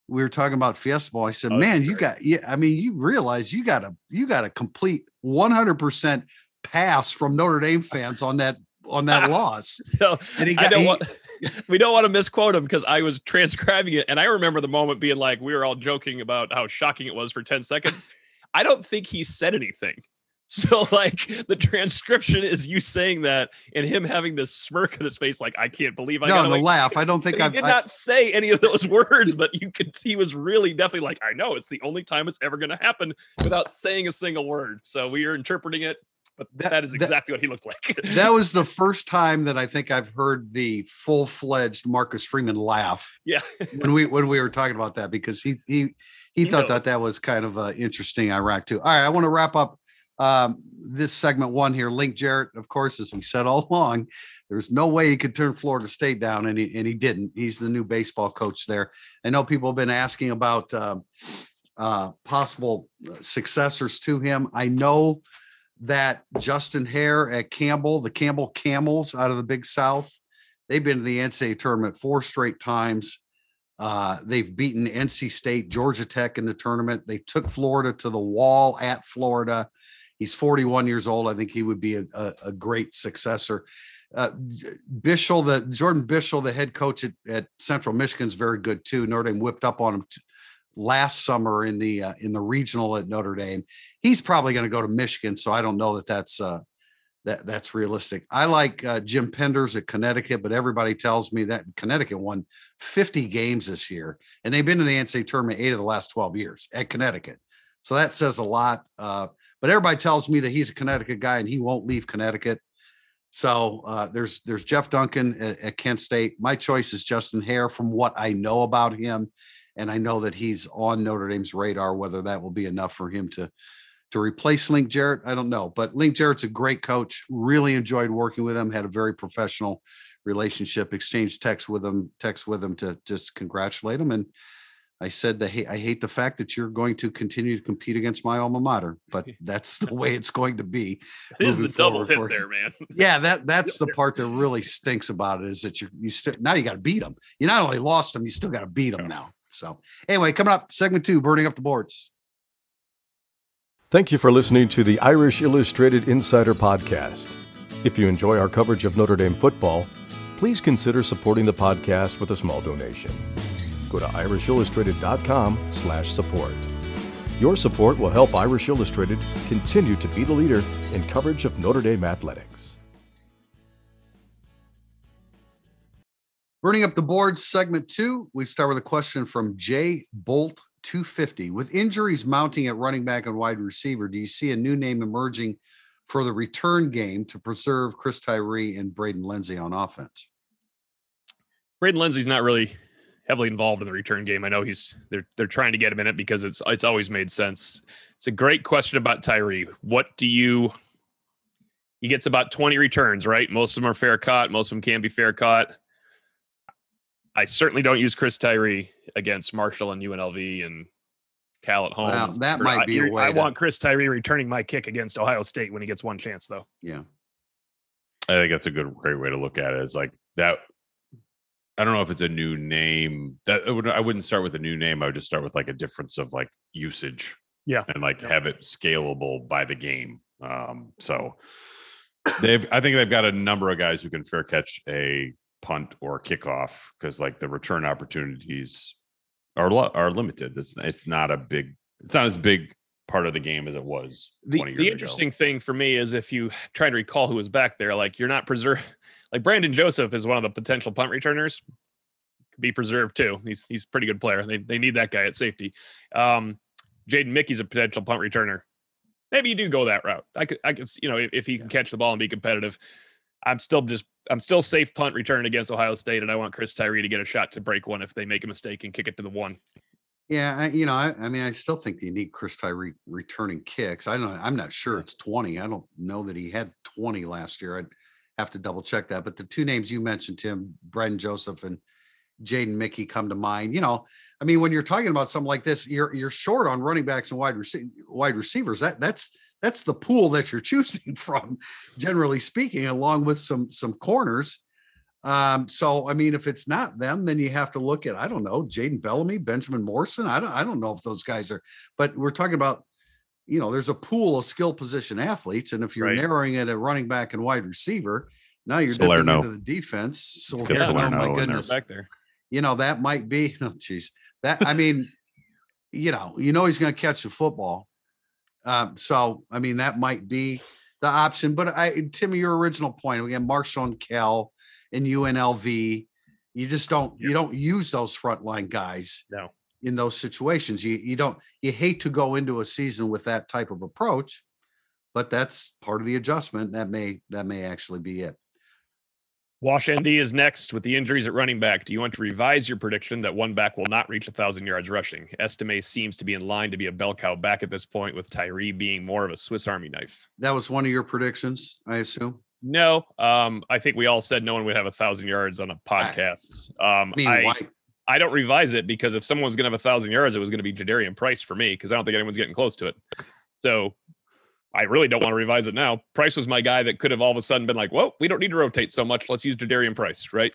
[0.06, 1.26] we were talking about Fiesta Bowl.
[1.26, 4.28] I said, Oh, man, you got yeah, I mean, you realize you got a you
[4.28, 6.22] got a complete 100%
[6.62, 9.80] pass from Notre Dame fans on that on that loss.
[9.98, 11.02] So, And he I got don't he- want,
[11.68, 14.68] we don't want to misquote him because I was transcribing it and I remember the
[14.68, 18.06] moment being like, we were all joking about how shocking it was for 10 seconds.
[18.52, 19.96] I don't think he said anything.
[20.46, 25.16] So, like, the transcription is you saying that and him having this smirk on his
[25.16, 26.60] face, like, I can't believe I no, got away.
[26.60, 26.96] laugh.
[26.98, 29.96] I don't think I've did I- not say any of those words, but you could
[30.04, 32.76] he was really definitely like, I know it's the only time it's ever going to
[32.76, 34.80] happen without saying a single word.
[34.84, 35.96] So we are interpreting it,
[36.36, 37.96] but That- that is that- exactly what he looked like.
[38.14, 43.18] that was the first time that I think I've heard the full-fledged Marcus Freeman laugh
[43.24, 43.40] yeah.
[43.78, 45.94] when we when we were talking about that because he he
[46.34, 46.68] he, He thought knows.
[46.68, 48.80] that that was kind of uh, interesting Iraq too.
[48.80, 49.78] All right, I want to wrap up
[50.18, 51.90] um, this segment one here.
[51.90, 54.08] Link Jarrett, of course, as we said all along,
[54.48, 57.32] there's no way he could turn Florida State down, and he and he didn't.
[57.34, 58.90] He's the new baseball coach there.
[59.24, 61.04] I know people have been asking about um,
[61.76, 62.88] uh, possible
[63.20, 64.48] successors to him.
[64.52, 65.22] I know
[65.80, 70.12] that Justin Haire at Campbell, the Campbell Camels out of the Big South,
[70.68, 73.18] they've been to the NCAA tournament four straight times.
[73.78, 77.02] Uh, they've beaten NC State, Georgia Tech in the tournament.
[77.06, 79.68] They took Florida to the wall at Florida.
[80.18, 81.28] He's 41 years old.
[81.28, 83.64] I think he would be a, a, a great successor.
[84.14, 89.06] Uh, the Jordan Bischel, the head coach at, at Central Michigan, is very good too.
[89.06, 90.20] Notre Dame whipped up on him t-
[90.76, 93.64] last summer in the uh, in the regional at Notre Dame.
[94.02, 96.60] He's probably going to go to Michigan, so I don't know that that's uh,
[97.24, 98.24] that that's realistic.
[98.30, 102.46] I like uh, Jim Penders at Connecticut, but everybody tells me that Connecticut won
[102.80, 106.08] 50 games this year, and they've been in the NCAA tournament eight of the last
[106.08, 107.38] 12 years at Connecticut.
[107.84, 108.84] So that says a lot.
[108.98, 109.28] Uh,
[109.60, 112.58] but everybody tells me that he's a Connecticut guy and he won't leave Connecticut.
[113.30, 116.36] So uh, there's there's Jeff Duncan at, at Kent State.
[116.40, 119.30] My choice is Justin Haire from what I know about him,
[119.76, 121.94] and I know that he's on Notre Dame's radar.
[121.94, 123.50] Whether that will be enough for him to
[124.12, 125.68] to replace Link Jarrett, I don't know.
[125.68, 127.24] But Link Jarrett's a great coach.
[127.28, 128.70] Really enjoyed working with him.
[128.70, 129.82] Had a very professional
[130.24, 130.94] relationship.
[130.94, 134.12] Exchanged texts with him, text with him to just congratulate him.
[134.12, 134.26] And
[135.04, 137.96] I said that hey, I hate the fact that you're going to continue to compete
[137.96, 141.00] against my alma mater, but that's the way it's going to be.
[141.38, 142.72] It is moving the double forward hit for- there, man.
[142.94, 146.32] Yeah, that that's the part that really stinks about it is that you you still
[146.40, 147.16] now you got to beat them.
[147.38, 149.30] You not only lost them, you still got to beat them now.
[149.50, 152.10] So anyway, coming up, segment two, burning up the boards.
[153.90, 157.30] Thank you for listening to the Irish Illustrated Insider Podcast.
[157.84, 159.86] If you enjoy our coverage of Notre Dame football,
[160.38, 163.12] please consider supporting the podcast with a small donation.
[163.94, 166.52] Go to irishillustrated.com slash support.
[167.38, 171.80] Your support will help Irish Illustrated continue to be the leader in coverage of Notre
[171.80, 172.74] Dame athletics.
[176.60, 178.28] Burning up the board, segment two.
[178.32, 181.52] We start with a question from Jay Bolt 250.
[181.52, 185.02] With injuries mounting at running back and wide receiver, do you see a new name
[185.02, 185.56] emerging
[186.08, 190.28] for the return game to preserve Chris Tyree and Braden Lenzy on offense?
[191.78, 192.76] Braden Lenzy's not really
[193.26, 194.44] heavily involved in the return game.
[194.44, 197.10] I know he's they're they're trying to get him in it because it's it's always
[197.10, 197.82] made sense.
[198.16, 199.66] It's a great question about Tyree.
[199.82, 200.72] What do you
[202.00, 203.50] he gets about 20 returns, right?
[203.50, 205.76] Most of them are fair caught, most of them can be fair caught.
[207.36, 210.86] I certainly don't use Chris Tyree against Marshall and UNLV and
[211.62, 212.10] Cal at home.
[212.10, 215.18] Well, that might be a way I to- want Chris Tyree returning my kick against
[215.18, 216.66] Ohio State when he gets one chance, though.
[216.82, 217.02] Yeah.
[218.28, 219.80] I think that's a good, great way to look at it.
[219.80, 219.82] it.
[219.82, 220.58] Is like that.
[221.76, 223.38] I don't know if it's a new name.
[223.46, 225.02] That I would- I wouldn't start with a new name.
[225.02, 227.36] I would just start with like a difference of like usage.
[227.66, 227.84] Yeah.
[227.88, 228.28] and like Yeah.
[228.28, 230.20] have it scalable by the game.
[230.42, 231.38] Um, so
[232.42, 232.66] they've.
[232.70, 235.32] I think they've got a number of guys who can fair catch a
[235.62, 238.94] punt or kickoff because like the return opportunities
[239.56, 240.56] are are limited.
[240.58, 241.74] It's it's not a big.
[242.04, 242.74] It's not as big
[243.08, 244.92] part of the game as it was the, 20 years the ago.
[244.92, 248.18] interesting thing for me is if you try to recall who was back there, like
[248.18, 248.82] you're not preserved.
[249.34, 251.60] Like Brandon Joseph is one of the potential punt returners.
[252.52, 253.40] Could be preserved too.
[253.44, 254.44] He's he's a pretty good player.
[254.44, 255.74] They they need that guy at safety.
[256.14, 256.60] Um,
[257.10, 258.60] Jaden Mickey's a potential punt returner.
[259.32, 260.24] Maybe you do go that route.
[260.36, 262.28] I could I could you know if, if he can catch the ball and be
[262.28, 262.78] competitive.
[263.44, 266.72] I'm still just I'm still safe punt return against Ohio State, and I want Chris
[266.72, 269.08] Tyree to get a shot to break one if they make a mistake and kick
[269.08, 269.58] it to the one.
[270.28, 273.62] Yeah, I, you know, I, I mean, I still think you need Chris Tyree returning
[273.64, 274.06] kicks.
[274.06, 274.38] I don't.
[274.38, 275.58] I'm not sure it's 20.
[275.58, 277.78] I don't know that he had 20 last year.
[277.78, 277.86] I'd
[278.38, 279.24] have to double check that.
[279.24, 281.78] But the two names you mentioned, Tim, Brandon Joseph and
[282.42, 283.74] Jaden Mickey, come to mind.
[283.74, 284.06] You know,
[284.40, 287.30] I mean, when you're talking about something like this, you're you're short on running backs
[287.30, 288.80] and wide rece- wide receivers.
[288.80, 289.30] That that's
[289.62, 291.58] that's the pool that you're choosing from,
[291.98, 294.58] generally speaking, along with some some corners.
[295.22, 298.28] Um, so I mean, if it's not them, then you have to look at I
[298.28, 300.26] don't know Jaden Bellamy, Benjamin Morrison.
[300.26, 301.62] I don't I don't know if those guys are,
[301.96, 302.84] but we're talking about
[303.46, 306.16] you know there's a pool of skill position athletes, and if you're Right.
[306.16, 308.28] narrowing it at running back and wide receiver,
[308.66, 309.42] now you're Salerno.
[309.42, 310.48] dipping into the defense.
[310.50, 312.08] Get Salerno, Salerno my goodness, Back there.
[312.50, 314.06] you know that might be oh jeez
[314.42, 315.08] that i mean
[315.92, 317.86] you know you know he's going to catch the football
[318.64, 320.60] um so i mean that might be
[321.00, 324.52] the option but i timmy your original point again marshall and cal
[324.92, 326.06] and unlv
[326.54, 329.48] you just don't you don't use those frontline guys No.
[329.84, 333.48] In those situations you you don't you hate to go into a season with that
[333.48, 334.42] type of approach
[335.12, 338.36] but that's part of the adjustment that may that may actually be it
[339.60, 341.86] Wash ND is next with the injuries at running back.
[341.86, 344.66] Do you want to revise your prediction that one back will not reach a thousand
[344.66, 345.26] yards rushing?
[345.40, 348.14] Estime seems to be in line to be a bell cow back at this point,
[348.14, 350.28] with Tyree being more of a Swiss Army knife.
[350.38, 354.44] that was one of your predictions i assume No, um, I think we all said
[354.44, 356.68] no one would have a thousand yards on a podcast.
[356.78, 357.56] Um, i mean I, why
[358.06, 360.38] I don't revise it because if someone was going to have a thousand yards, it
[360.38, 362.76] was going to be Jadarian Price for me because I don't think anyone's getting close
[362.76, 362.96] to it.
[363.60, 363.94] So
[364.74, 366.02] I really don't want to revise it now.
[366.14, 368.28] Price was my guy that could have all of a sudden been like, "Whoa, we
[368.28, 369.28] don't need to rotate so much.
[369.28, 370.52] Let's use Jadarian Price." Right?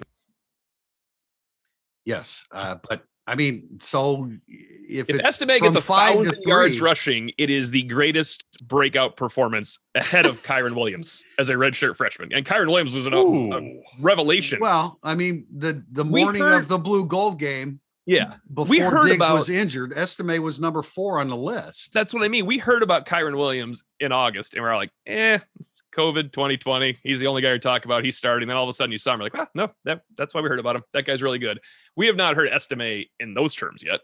[2.06, 4.32] Yes, uh, but I mean, so
[4.90, 10.26] if, If Estime gets a thousand yards rushing, it is the greatest breakout performance ahead
[10.26, 12.34] of Kyren Williams as a redshirt freshman.
[12.34, 13.82] And Kyren Williams was an, a Ooh.
[14.00, 14.60] revelation.
[14.62, 19.18] Well, I mean, the the morning heard- of the blue gold game yeah, before Diggs
[19.18, 21.94] about- was injured, Estime was number four on the list.
[21.94, 22.48] that's what I mean.
[22.48, 26.98] We heard about Kyren Williams in August, and we are like, "Eh, it's COVID 2020.
[27.04, 28.04] He's the only guy you talk about.
[28.04, 29.20] He's starting." Then all of a sudden, you saw him.
[29.20, 30.84] You're like, "Ah, no, that, that's why we heard about him.
[30.94, 31.60] That guy's really good."
[31.96, 34.00] We have not heard Estime in those terms yet.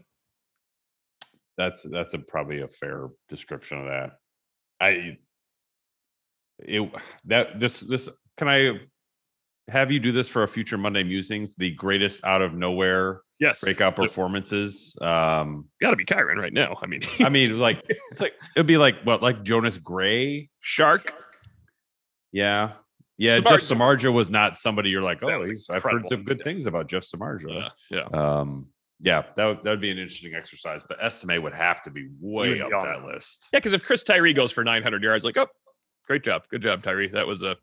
[1.58, 4.12] That's that's a probably a fair description of that.
[4.80, 5.18] I
[6.60, 6.92] it
[7.26, 8.80] that this this can I
[9.68, 11.56] have you do this for a future Monday musings?
[11.56, 14.96] The greatest out of nowhere Yes, breakout performances.
[15.02, 16.78] Um, Got to be Kyren right now.
[16.82, 20.50] I mean, I mean, like it's like it'd be like what like Jonas Gray.
[20.62, 21.14] Shark.
[22.32, 22.74] Yeah,
[23.18, 23.40] yeah.
[23.40, 23.76] Jeff Samardzija.
[24.10, 26.44] Samarja was not somebody you're like, oh, I've heard some good Yeah.
[26.44, 27.70] things about Jeff Samardzija.
[27.90, 28.40] Yeah, yeah.
[28.40, 28.70] Um,
[29.06, 32.08] yeah, that would that would be an interesting exercise, but Estime would have to be
[32.20, 33.48] way up be on that list.
[33.54, 35.48] Yeah, because if Chris Tyree goes for 900 yards, like, oh,
[36.08, 37.08] great job, good job, Tyree.
[37.08, 37.56] That was a,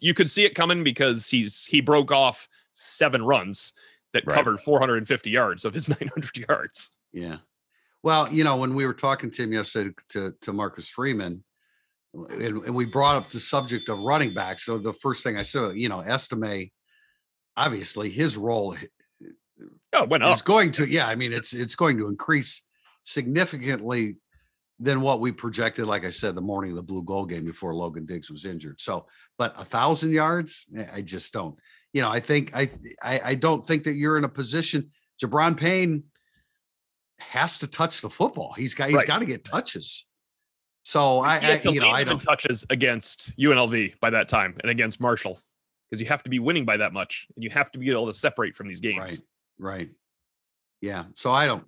[0.00, 3.72] you could see it coming because he's he broke off seven runs
[4.12, 4.34] that Right.
[4.34, 6.98] covered 450 yards of his 900 yards.
[7.12, 7.36] Yeah.
[8.02, 11.44] Well, you know, when we were talking to him yesterday to, to Marcus Freeman,
[12.12, 14.58] and, and we brought up the subject of running back.
[14.58, 16.70] So the first thing I said, you know, Estime,
[17.56, 18.76] obviously his role
[19.96, 20.34] Oh, it went up.
[20.34, 22.62] is going to, yeah, I mean, it's it's going to increase
[23.02, 24.16] significantly
[24.78, 25.86] than what we projected.
[25.86, 28.80] Like I said, the morning of the blue goal game before Logan Diggs was injured.
[28.80, 29.06] So,
[29.38, 31.56] but a thousand yards, eh, I just don't.
[31.92, 32.68] You know, I think I
[33.02, 34.90] I, I don't think that you're in a position.
[35.22, 36.04] Gi'Bran Payne
[37.18, 38.52] has to touch the football.
[38.56, 39.06] He's got he's Right.
[39.06, 40.04] got to get touches.
[40.82, 42.20] So I, I you know, I don't.
[42.20, 45.40] touches against UNLV by that time and against Marshall
[45.90, 48.06] because you have to be winning by that much and you have to be able
[48.06, 49.00] to separate from these games.
[49.00, 49.20] Right.
[49.58, 49.90] Right.
[50.80, 51.04] Yeah.
[51.14, 51.64] So I don't.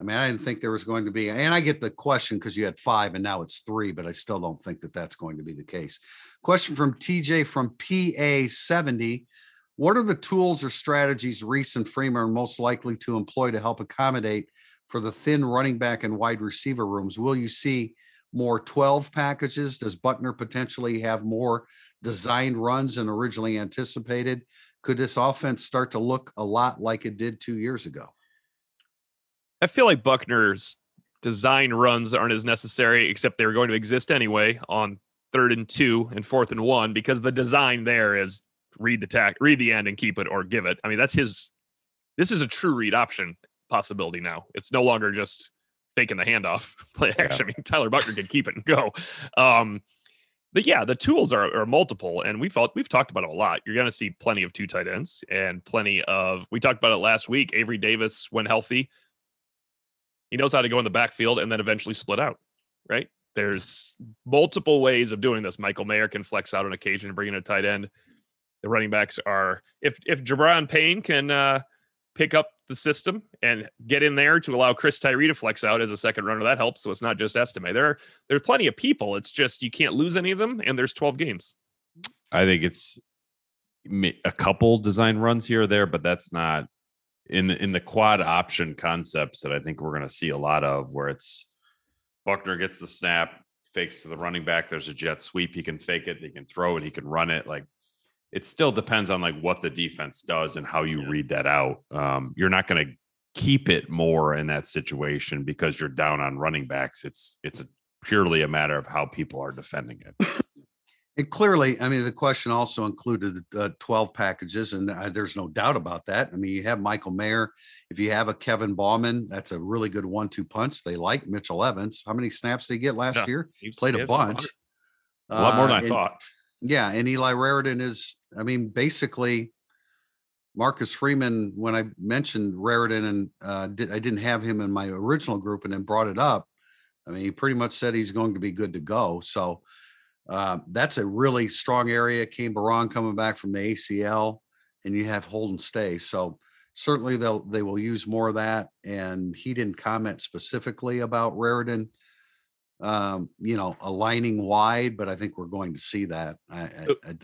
[0.00, 2.36] I mean, I didn't think there was going to be, and I get the question
[2.36, 5.14] because you had five and now it's three, but I still don't think that that's
[5.14, 6.00] going to be the case.
[6.42, 9.26] Question from TJ from PA 70.
[9.76, 13.60] What are the tools or strategies Rees and Freeman are most likely to employ to
[13.60, 14.50] help accommodate
[14.88, 17.16] for the thin running back and wide receiver rooms?
[17.16, 17.94] Will you see
[18.32, 19.78] more 12 packages?
[19.78, 21.66] Does Buchner potentially have more
[22.02, 24.42] designed runs than originally anticipated?
[24.82, 28.04] Could this offense start to look a lot like it did two years ago?
[29.60, 30.78] I feel like Buchner's
[31.22, 34.98] design runs aren't as necessary, except they were going to exist anyway on
[35.32, 38.42] third and two and fourth and one because the design there is
[38.78, 40.78] read the tack, read the end and keep it or give it.
[40.84, 41.50] I mean, that's his.
[42.18, 43.36] This is a true read option
[43.70, 44.44] possibility now.
[44.54, 45.50] It's no longer just
[45.96, 47.44] faking the handoff play action.
[47.44, 48.92] I mean, Tyler Buchner can keep it and go.
[49.36, 49.80] Um,
[50.52, 53.32] but yeah, the tools are, are multiple, and we felt we've talked about it a
[53.32, 53.60] lot.
[53.64, 56.44] You're going to see plenty of two tight ends and plenty of.
[56.50, 57.52] We talked about it last week.
[57.54, 58.90] Avery Davis, when healthy,
[60.30, 62.38] he knows how to go in the backfield and then eventually split out.
[62.88, 63.08] Right?
[63.34, 63.94] There's
[64.26, 65.58] multiple ways of doing this.
[65.58, 67.88] Michael Mayer can flex out on occasion and bring in a tight end.
[68.62, 71.60] The running backs are if if Gi'Bran Payne can uh,
[72.14, 75.80] pick up the system and get in there to allow Chris Tyree to flex out
[75.80, 76.82] as a second runner, that helps.
[76.82, 77.72] So it's not just Estime.
[77.72, 77.98] There are
[78.28, 79.16] there's plenty of people.
[79.16, 81.54] It's just you can't lose any of them, and there's 12 games.
[82.30, 82.98] I think it's
[84.24, 86.66] a couple design runs here or there, but that's not
[87.26, 90.38] in the in the quad option concepts that I think we're going to see a
[90.38, 91.46] lot of, where it's
[92.24, 93.42] Buchner gets the snap,
[93.74, 94.68] fakes to the running back.
[94.68, 95.54] There's a jet sweep.
[95.54, 96.18] He can fake it.
[96.18, 96.82] He can throw it.
[96.82, 97.46] He can run it.
[97.46, 97.64] Like
[98.32, 101.08] it still depends on like what the defense does and how you Yeah.
[101.10, 101.82] read that out.
[101.90, 102.92] Um, you're not going to
[103.34, 107.04] keep it more in that situation because you're down on running backs.
[107.04, 107.66] It's it's a,
[108.04, 110.26] purely a matter of how people are defending it.
[111.18, 115.46] And clearly, I mean, the question also included uh, 12 packages, and uh, there's no
[115.46, 116.30] doubt about that.
[116.32, 117.50] I mean, you have Michael Mayer.
[117.90, 120.82] If you have a Kevin Bauman, that's a really good one two punch.
[120.82, 122.02] They like Mitchell Evans.
[122.06, 123.26] How many snaps did he get last Yeah.
[123.26, 123.50] year?
[123.58, 124.46] He's Played a bunch.
[125.28, 126.22] A lot more than Uh, I and- thought.
[126.62, 129.52] Yeah, and Eli Raridon is, I mean, basically
[130.54, 134.86] Marcus Freeman, when I mentioned Raridon and uh did I didn't have him in my
[134.86, 136.46] original group and then brought it up.
[137.06, 139.20] I mean, he pretty much said he's going to be good to go.
[139.20, 139.62] So
[140.28, 142.26] uh, that's a really strong area.
[142.26, 144.38] Cane Berrong coming back from the ACL,
[144.84, 146.08] and you have Holden Staes.
[146.08, 146.38] So
[146.74, 148.68] certainly they'll they will use more of that.
[148.84, 151.88] And he didn't comment specifically about Raridon
[152.82, 156.36] um, you know, aligning wide, but I think we're going to see that.
[156.50, 157.16] I, I- So- I-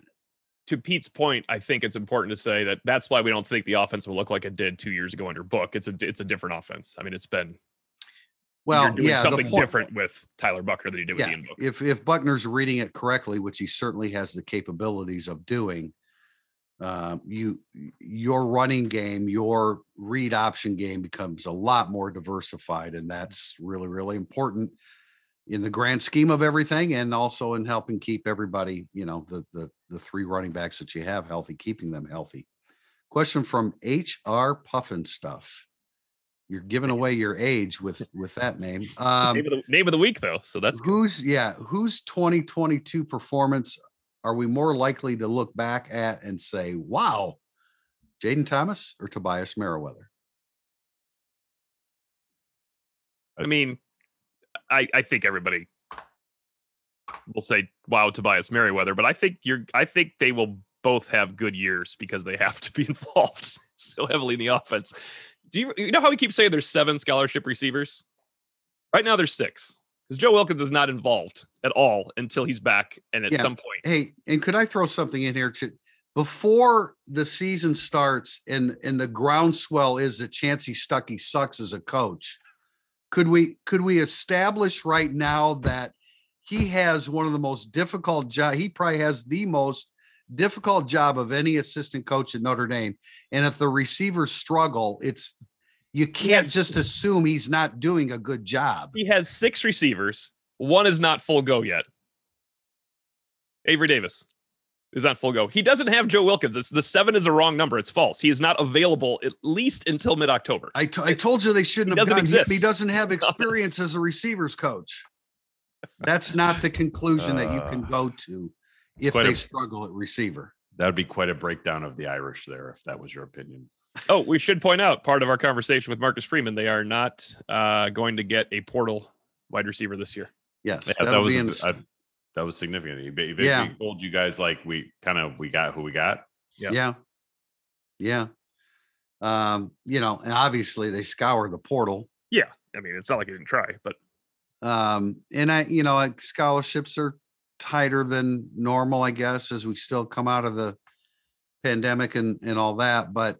[0.68, 3.64] to Pete's point, I think it's important to say that that's why we don't think
[3.64, 5.74] the offense will look like it did two years ago under Book.
[5.74, 6.94] It's a it's a different offense.
[6.98, 7.54] I mean, it's been
[8.66, 11.30] well, you're doing yeah, something point- different with Tyler Buchner than you did with Yeah,
[11.30, 11.56] Ian Book.
[11.58, 15.94] if if Buchner's reading it correctly, which he certainly has the capabilities of doing,
[16.82, 17.60] um, you
[17.98, 23.86] your running game, your read option game becomes a lot more diversified, and that's really
[23.88, 24.70] really important
[25.48, 29.44] in the grand scheme of everything, and also in helping keep everybody, you know, the
[29.52, 32.46] the the three running backs that you have healthy, keeping them healthy.
[33.10, 35.66] Question from HR Puffin stuff.
[36.48, 38.86] You're giving away your age with with that name.
[38.98, 40.90] Um, name, of the, name of the week though, so that's good.
[40.90, 43.78] who's yeah whose 2022 performance
[44.24, 47.36] are we more likely to look back at and say wow
[48.22, 50.08] jaden thomas or tobias merriweather
[53.38, 53.78] I mean,
[54.70, 55.68] I I think everybody
[57.34, 61.36] will say wow Tobias Merriweather, but I think you're I think they will both have
[61.36, 64.92] good years because they have to be involved so heavily in the offense.
[65.50, 68.04] Do you you know how we keep saying there's seven scholarship receivers?
[68.94, 69.74] Right now there's six.
[70.08, 73.42] Because Joe Wilkins is not involved at all until he's back and at Yeah.
[73.42, 73.80] some point.
[73.84, 75.70] hey and could i throw something in here to,
[76.14, 81.80] before the season starts and and the groundswell is that Chansi Stuckey sucks as a
[81.80, 82.38] coach
[83.10, 85.92] could we could we establish right now that
[86.42, 89.92] he has one of the most difficult job he probably has the most
[90.34, 92.94] difficult job of any assistant coach at notre dame
[93.32, 95.36] and if the receivers struggle it's
[95.94, 96.52] you can't Yes.
[96.52, 100.32] just assume he's not doing a good job He has six receivers.
[100.58, 101.84] One is not full go yet.
[103.64, 104.24] Avery Davis
[104.92, 105.46] is not full go.
[105.46, 106.56] He doesn't have Joe Wilkins.
[106.56, 107.78] It's the seven is a wrong number.
[107.78, 108.20] It's false.
[108.20, 110.70] He is not available at least until mid October.
[110.74, 112.44] I, t- I told you they shouldn't He have doesn't done.
[112.48, 115.04] He, he doesn't have experience as a receivers coach.
[116.00, 118.52] That's not the conclusion that you can Uh, go to
[118.98, 120.54] if they a- struggle at receiver.
[120.76, 123.68] That would be quite a breakdown of the Irish there, if that was your opinion.
[124.08, 126.54] Oh, we should point out part of our conversation with Marcus Freeman.
[126.54, 129.12] They are not uh, going to get a portal
[129.50, 130.30] wide receiver this year.
[130.62, 131.50] Yes, Yeah, that was be a- in.
[131.64, 131.74] I-
[132.38, 133.00] that was significant.
[133.00, 133.64] He ba- he Yeah.
[133.64, 136.24] basically told you guys like we kind of we got who we got.
[136.56, 136.70] Yeah.
[136.70, 136.94] Yeah.
[137.98, 138.26] Yeah.
[139.20, 142.08] Um, you know, and obviously they scour the portal.
[142.30, 142.44] Yeah,
[142.76, 143.96] I mean, it's not like he didn't try, but
[144.62, 147.16] Um, and I, you know, like scholarships are
[147.58, 150.76] tighter than normal, I guess, as we still come out of the
[151.64, 153.12] pandemic and and all that.
[153.12, 153.38] But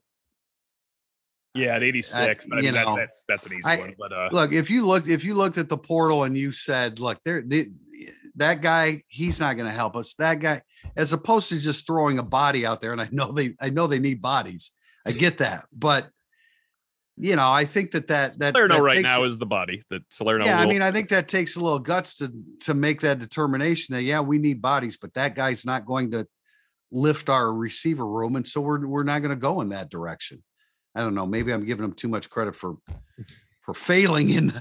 [1.55, 3.95] yeah, at 86, but I you mean, that, know, that's that's an easy I- one.
[3.99, 6.99] But uh, look, if you looked if you looked at the portal and you said,
[6.99, 7.71] look, there the,
[8.39, 10.15] that guy, he's not going to help us.
[10.15, 10.63] That guy,
[10.97, 13.87] as opposed to just throwing a body out there, and I know they I know
[13.87, 14.73] they need bodies.
[15.07, 16.09] I get that, but
[17.17, 19.83] you know, I think that that that, Salerno that right takes now is the body
[19.91, 20.45] that Salerno.
[20.45, 23.95] yeah, I mean, I think that takes a little guts to to make that determination
[23.95, 26.27] that yeah, we need bodies, but that guy's not going to
[26.91, 30.43] lift our receiver room, and so we're we're not going to go in that direction.
[30.95, 31.27] I don't know.
[31.27, 32.77] Maybe I'm giving him too much credit for
[33.63, 34.53] for failing in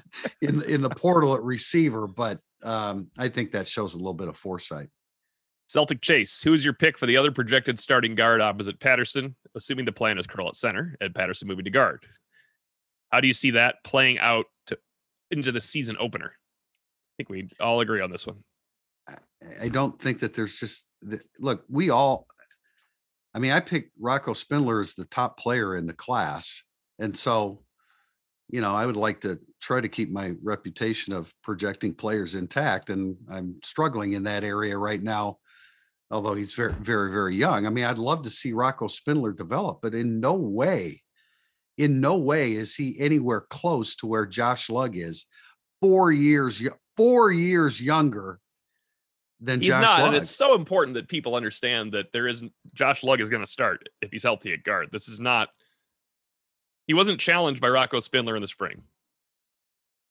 [0.41, 4.27] in in the portal at receiver, but um, I think that shows a little bit
[4.27, 4.89] of foresight.
[5.67, 9.91] Celtic Chase, who's your pick for the other projected starting guard opposite Patterson, assuming the
[9.91, 12.05] plan is Correll at center and Patterson moving to guard?
[13.11, 14.77] How do you see that playing out to
[15.29, 16.31] into the season opener?
[16.33, 18.37] I think we all agree on this one.
[19.07, 19.17] I-
[19.61, 20.87] I don't think that there's just
[21.39, 21.63] look.
[21.69, 22.27] We all,
[23.33, 26.63] I mean, I picked Rocco Spindler as the top player in the class,
[26.97, 27.63] and so,
[28.49, 32.89] you know, I would like to try to keep my reputation of projecting players intact,
[32.89, 35.39] and I'm struggling in that area right now.
[36.09, 37.65] Although he's very, very, very young.
[37.65, 41.03] I mean, I'd love to see Rocco Spindler develop, but in no way,
[41.77, 45.25] in no way is he anywhere close to where Josh Lugg is.
[45.81, 48.39] Four years, four years younger
[49.41, 50.07] than He's Josh not, Lugg.
[50.07, 53.51] and it's so important that people understand that there isn't Josh Lugg is going to
[53.51, 54.87] start if he's healthy at guard.
[54.93, 55.49] This is not.
[56.87, 58.81] He wasn't challenged by Rocco Spindler in the spring.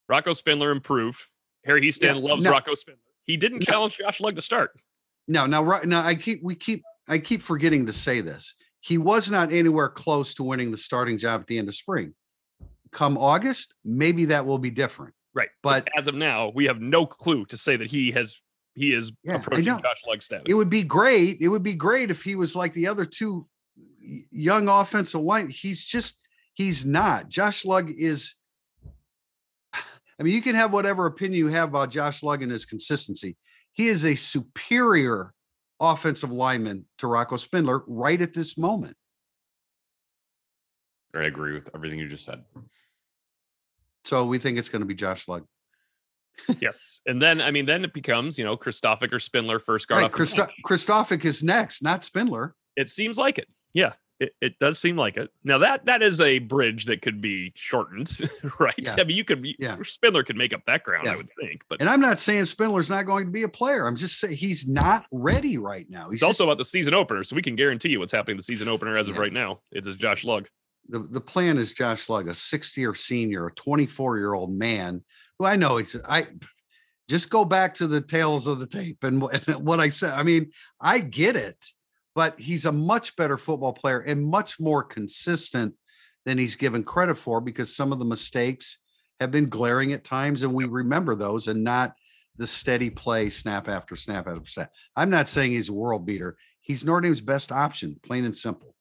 [0.09, 1.21] Rocco Spindler improved.
[1.65, 2.51] Harry Easton Yeah, loves no.
[2.53, 3.01] Rocco Spindler.
[3.25, 3.73] He didn't No.
[3.73, 4.79] challenge Josh Lugg to start.
[5.27, 8.55] No, now right now I keep we keep I keep forgetting to say this.
[8.81, 12.15] He was not anywhere close to winning the starting job at the end of spring.
[12.93, 15.15] Come August, maybe that will be different.
[15.35, 15.49] Right.
[15.63, 18.41] But as of now, we have no clue to say that he has
[18.77, 19.65] he is Yeah, approaching.
[19.65, 20.45] Josh Lugg status.
[20.47, 21.39] it would be great.
[21.41, 23.49] It would be great if he was like the other two
[24.31, 25.49] young offensive line.
[25.49, 26.21] He's just
[26.57, 27.29] he's not.
[27.29, 28.35] Josh Lugg is
[30.19, 33.37] I mean, you can have whatever opinion you have about Josh Lugg and his consistency.
[33.73, 35.35] He is a superior
[35.79, 38.97] offensive lineman to Rocco Spindler right at this moment.
[41.15, 42.43] I agree with everything you just said.
[44.05, 45.45] So we think it's going to be Josh Lugg.
[46.61, 47.01] yes.
[47.07, 50.05] And then I mean, then it becomes, you know, Kristofic or Spindler first guard Right.
[50.07, 52.55] off the Christo- Kristofic is next, not Spindler.
[52.77, 53.49] It seems like it.
[53.75, 53.93] Yeah.
[54.19, 55.31] It, it does seem like it.
[55.45, 58.19] Now that that is a bridge that could be shortened,
[58.59, 58.75] right?
[58.79, 58.95] Yeah.
[58.99, 59.77] I mean, you could, Yeah.
[59.83, 61.13] Spindler could make up that ground, Yeah.
[61.13, 61.65] I would think.
[61.69, 63.87] But And I'm not saying Spindler's not going to be a player.
[63.87, 66.09] I'm just saying he's not ready right now.
[66.09, 68.43] He's it's also about the season opener, so we can guarantee you what's happening the
[68.43, 69.59] season opener as of right now.
[69.71, 70.49] It is Josh Lugg.
[70.89, 75.05] the, the plan is Josh Lugg, a 60 year senior, a 24 year old man
[75.39, 76.29] who I know it's I
[77.09, 80.15] just go back to the tales of the tape and what, what I said.
[80.15, 80.51] I mean,
[80.81, 81.63] I get it,
[82.17, 85.75] but he's a much better football player and much more consistent
[86.25, 88.79] than he's given credit for because some of the mistakes
[89.21, 91.95] have been glaring at times and we remember those and not
[92.39, 94.73] the steady play snap after snap after snap.
[94.97, 96.39] I'm not saying he's a world beater.
[96.63, 98.75] He's Notre Dame's best option, plain and simple.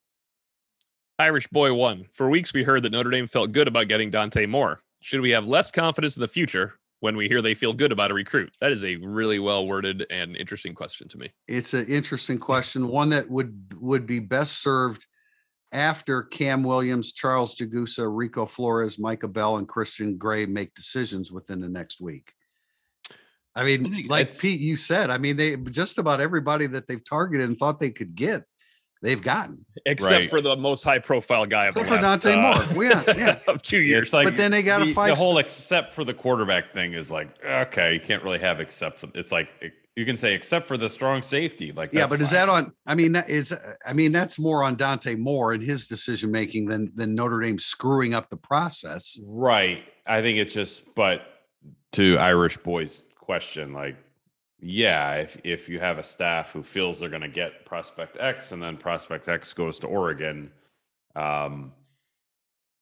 [1.20, 2.06] Irish boy one.
[2.14, 4.80] For weeks, we heard that Notre Dame felt good about getting Dante Moore.
[5.02, 8.12] Should we have less confidence in the future when we hear they feel good about
[8.12, 8.56] a recruit?
[8.62, 11.32] That is a really well worded and interesting question to me.
[11.48, 15.06] It's an interesting question, one that would would be best served
[15.72, 21.60] after Cam Williams, Charles Jagusah, Rico Flores, Micah Bell, and Christian Gray make decisions within
[21.60, 22.32] the next week.
[23.56, 27.04] I mean, think like Pete, you said, I mean, they just about everybody that they've
[27.04, 28.44] targeted and thought they could get,
[29.06, 29.66] they've gotten.
[29.86, 30.30] Except Right.
[30.30, 32.84] for the most high profile guy of the Except for last, Dante uh, Moore.
[32.86, 33.40] Yeah, yeah.
[33.48, 34.12] of two years.
[34.14, 36.74] like But then they got a the, five The whole star- except for the quarterback
[36.74, 40.18] thing is like okay, you can't really have except for it's like it- you can
[40.18, 41.72] say except for the strong safety.
[41.72, 42.74] Like Yeah, that's but is that on?
[42.86, 43.56] I mean, that is.
[43.86, 47.58] I mean, that's more on Dante Moore and his decision making than than Notre Dame
[47.60, 49.18] screwing up the process.
[49.26, 49.84] right?
[50.06, 51.22] I think it's just but
[51.94, 53.96] to Irish boys question like
[54.68, 58.52] yeah, if if you have a staff who feels they're going to get prospect X
[58.52, 60.52] and then prospect X goes to Oregon,
[61.16, 61.72] um,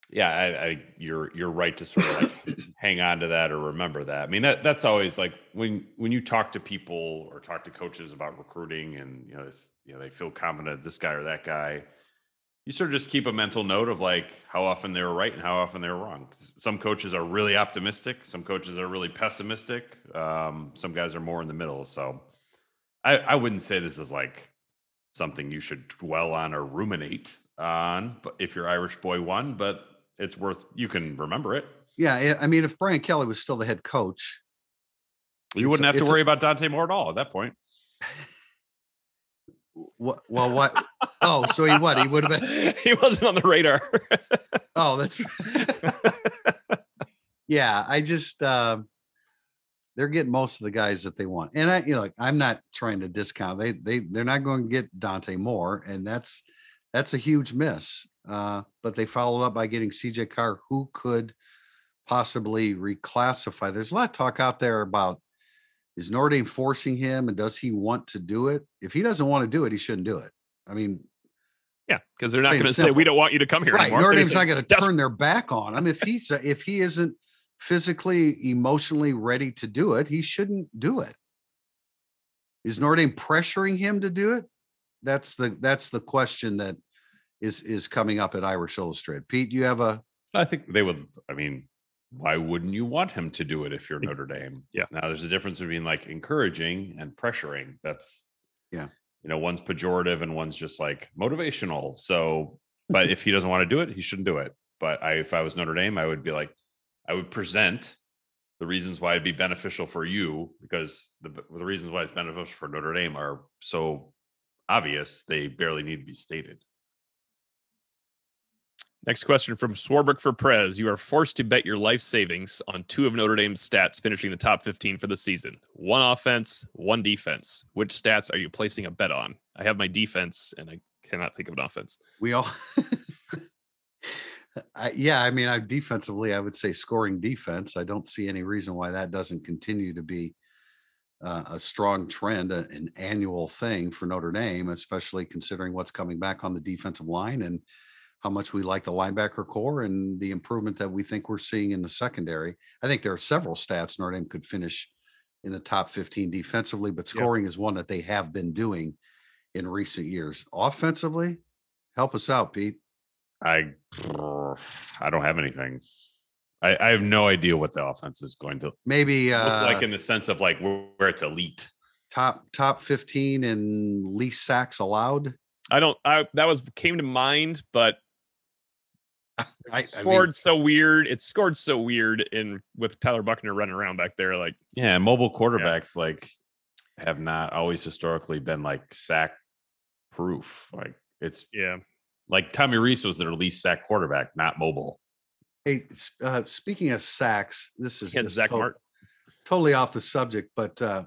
[0.09, 3.59] yeah, I, I you're you're right to sort of like hang on to that or
[3.59, 4.23] remember that.
[4.23, 7.69] I mean that that's always like when when you talk to people or talk to
[7.69, 11.23] coaches about recruiting and you know this you know they feel confident this guy or
[11.23, 11.83] that guy.
[12.65, 15.33] You sort of just keep a mental note of like how often they were right
[15.33, 16.27] and how often they were wrong.
[16.59, 19.97] Some coaches are really optimistic, some coaches are really pessimistic.
[20.15, 21.83] Um, some guys are more in the middle.
[21.83, 22.21] So
[23.03, 24.49] I, I wouldn't say this is like
[25.13, 29.85] something you should dwell on or ruminate on, but if your Irish boy won, but
[30.17, 31.65] it's worth you can remember it.
[31.97, 34.39] Yeah, I mean, if Brian Kelly was still the head coach,
[35.53, 37.53] you wouldn't have to worry about Dante Moore at all at that point.
[39.73, 40.19] What?
[40.27, 40.85] Well, what?
[41.21, 41.99] oh, so he what?
[41.99, 42.73] He would have been.
[42.83, 43.81] he wasn't on the radar.
[44.75, 45.21] oh, that's.
[47.47, 48.87] yeah, I just um,
[49.95, 52.37] they're getting most of the guys that they want, and I, you know, like, I'm
[52.37, 53.59] not trying to discount.
[53.59, 56.43] They they they're not going to get Dante Moore, and that's
[56.91, 58.07] that's a huge miss.
[58.27, 61.33] Uh, but they followed up by getting CJ Carr, who could
[62.07, 63.73] possibly reclassify.
[63.73, 65.19] There's a lot of talk out there about
[65.95, 68.65] is Notre Dame forcing him and does he want to do it?
[68.81, 70.31] If he doesn't want to do it, he shouldn't do it.
[70.67, 71.01] I mean,
[71.87, 73.83] yeah, because they're not going to say we don't want you to come here right.
[73.83, 74.01] anymore.
[74.01, 76.79] Notre Dame's not going to turn their back on him if he's uh, if he
[76.79, 77.15] isn't
[77.59, 80.07] physically, emotionally ready to do it.
[80.07, 81.13] He shouldn't do it.
[82.63, 84.45] Is Notre Dame pressuring him to do it?
[85.03, 86.77] That's the that's the question that
[87.41, 89.27] is is coming up at Irish Illustrated.
[89.27, 90.01] Pete, you have a?
[90.33, 91.05] I think they would.
[91.29, 91.67] I mean,
[92.17, 94.63] why wouldn't you want him to do it if you're Notre Dame?
[94.73, 94.85] Yeah.
[94.91, 97.75] Now there's a difference between like encouraging and pressuring.
[97.83, 98.25] That's
[98.71, 98.87] yeah.
[99.23, 101.99] You know, one's pejorative and one's just like motivational.
[101.99, 102.59] So,
[102.89, 104.53] but if he doesn't want to do it, he shouldn't do it.
[104.79, 106.53] But I, if I was Notre Dame, I would be like,
[107.07, 107.95] I would present
[108.59, 112.45] the reasons why it'd be beneficial for you because the the reasons why it's beneficial
[112.45, 114.13] for Notre Dame are so
[114.69, 116.63] obvious they barely need to be stated.
[119.05, 120.79] Next question from Swarbrick for Prez.
[120.79, 124.31] You are forced to bet your life savings on two of Notre Dame's stats finishing
[124.31, 125.57] the top 15 for the season.
[125.73, 127.65] One offense, one defense.
[127.73, 129.35] Which stats are you placing a bet on?
[129.57, 131.97] I have my defense and I cannot think of an offense.
[132.21, 132.47] We all
[134.75, 137.75] I, yeah, I mean, I defensively, I would say scoring defense.
[137.75, 140.35] I don't see any reason why that doesn't continue to be
[141.21, 146.19] uh, a strong trend, a, an annual thing for Notre Dame, especially considering what's coming
[146.19, 147.59] back on the defensive line and
[148.23, 151.71] how much we like the linebacker core and the improvement that we think we're seeing
[151.71, 152.55] in the secondary.
[152.81, 154.89] I think there are several stats Notre Dame could finish
[155.43, 158.93] in the top 15 defensively, but scoring is one that they have been doing
[159.53, 160.45] in recent years.
[160.53, 161.39] Offensively,
[161.97, 162.77] help us out, Pete.
[163.43, 163.71] I
[165.01, 165.81] I don't have anything.
[166.61, 169.91] I, I have no idea what the offense is going to maybe uh, like in
[169.91, 171.69] the sense of like where, where it's elite.
[172.09, 175.33] Top top 15 and least sacks allowed.
[175.69, 177.97] I don't I that was came to mind, but
[179.71, 181.07] I scored I mean, so weird.
[181.07, 184.37] It scored so weird in with Tyler Buchner running around back there.
[184.37, 186.01] Like, yeah, mobile quarterbacks yeah.
[186.01, 186.29] like
[186.97, 189.33] have not always historically been like sack
[190.11, 190.69] proof.
[190.71, 191.77] Like it's yeah,
[192.29, 194.99] like Tommy Rees was their least sack quarterback, not mobile.
[195.65, 195.87] Hey,
[196.21, 198.75] uh, speaking of sacks, this is Zach to- Mart.
[199.45, 201.05] totally off the subject, but uh,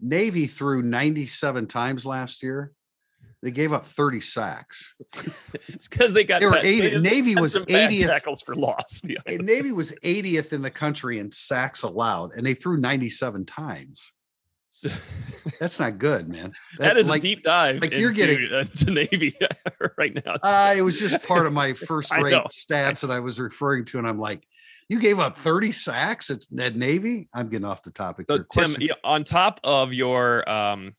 [0.00, 2.72] Navy threw 97 times last year.
[3.42, 4.94] They gave up 30 sacks.
[5.68, 9.00] it's because they got they were 80, Navy was 80th tackles for loss.
[9.26, 14.12] Navy was 80th in the country in sacks allowed, and they threw 97 times.
[14.70, 14.88] So,
[15.60, 16.52] That's not good, man.
[16.78, 17.82] That, that is like, a deep dive.
[17.82, 19.36] Like you're getting uh, to Navy
[19.98, 20.36] right now.
[20.42, 23.98] Uh, it was just part of my first rate stats that I was referring to,
[23.98, 24.46] and I'm like,
[24.88, 27.28] you gave up 30 sacks at, at Navy.
[27.34, 28.26] I'm getting off the topic.
[28.30, 30.94] So, Tim, on top of your um,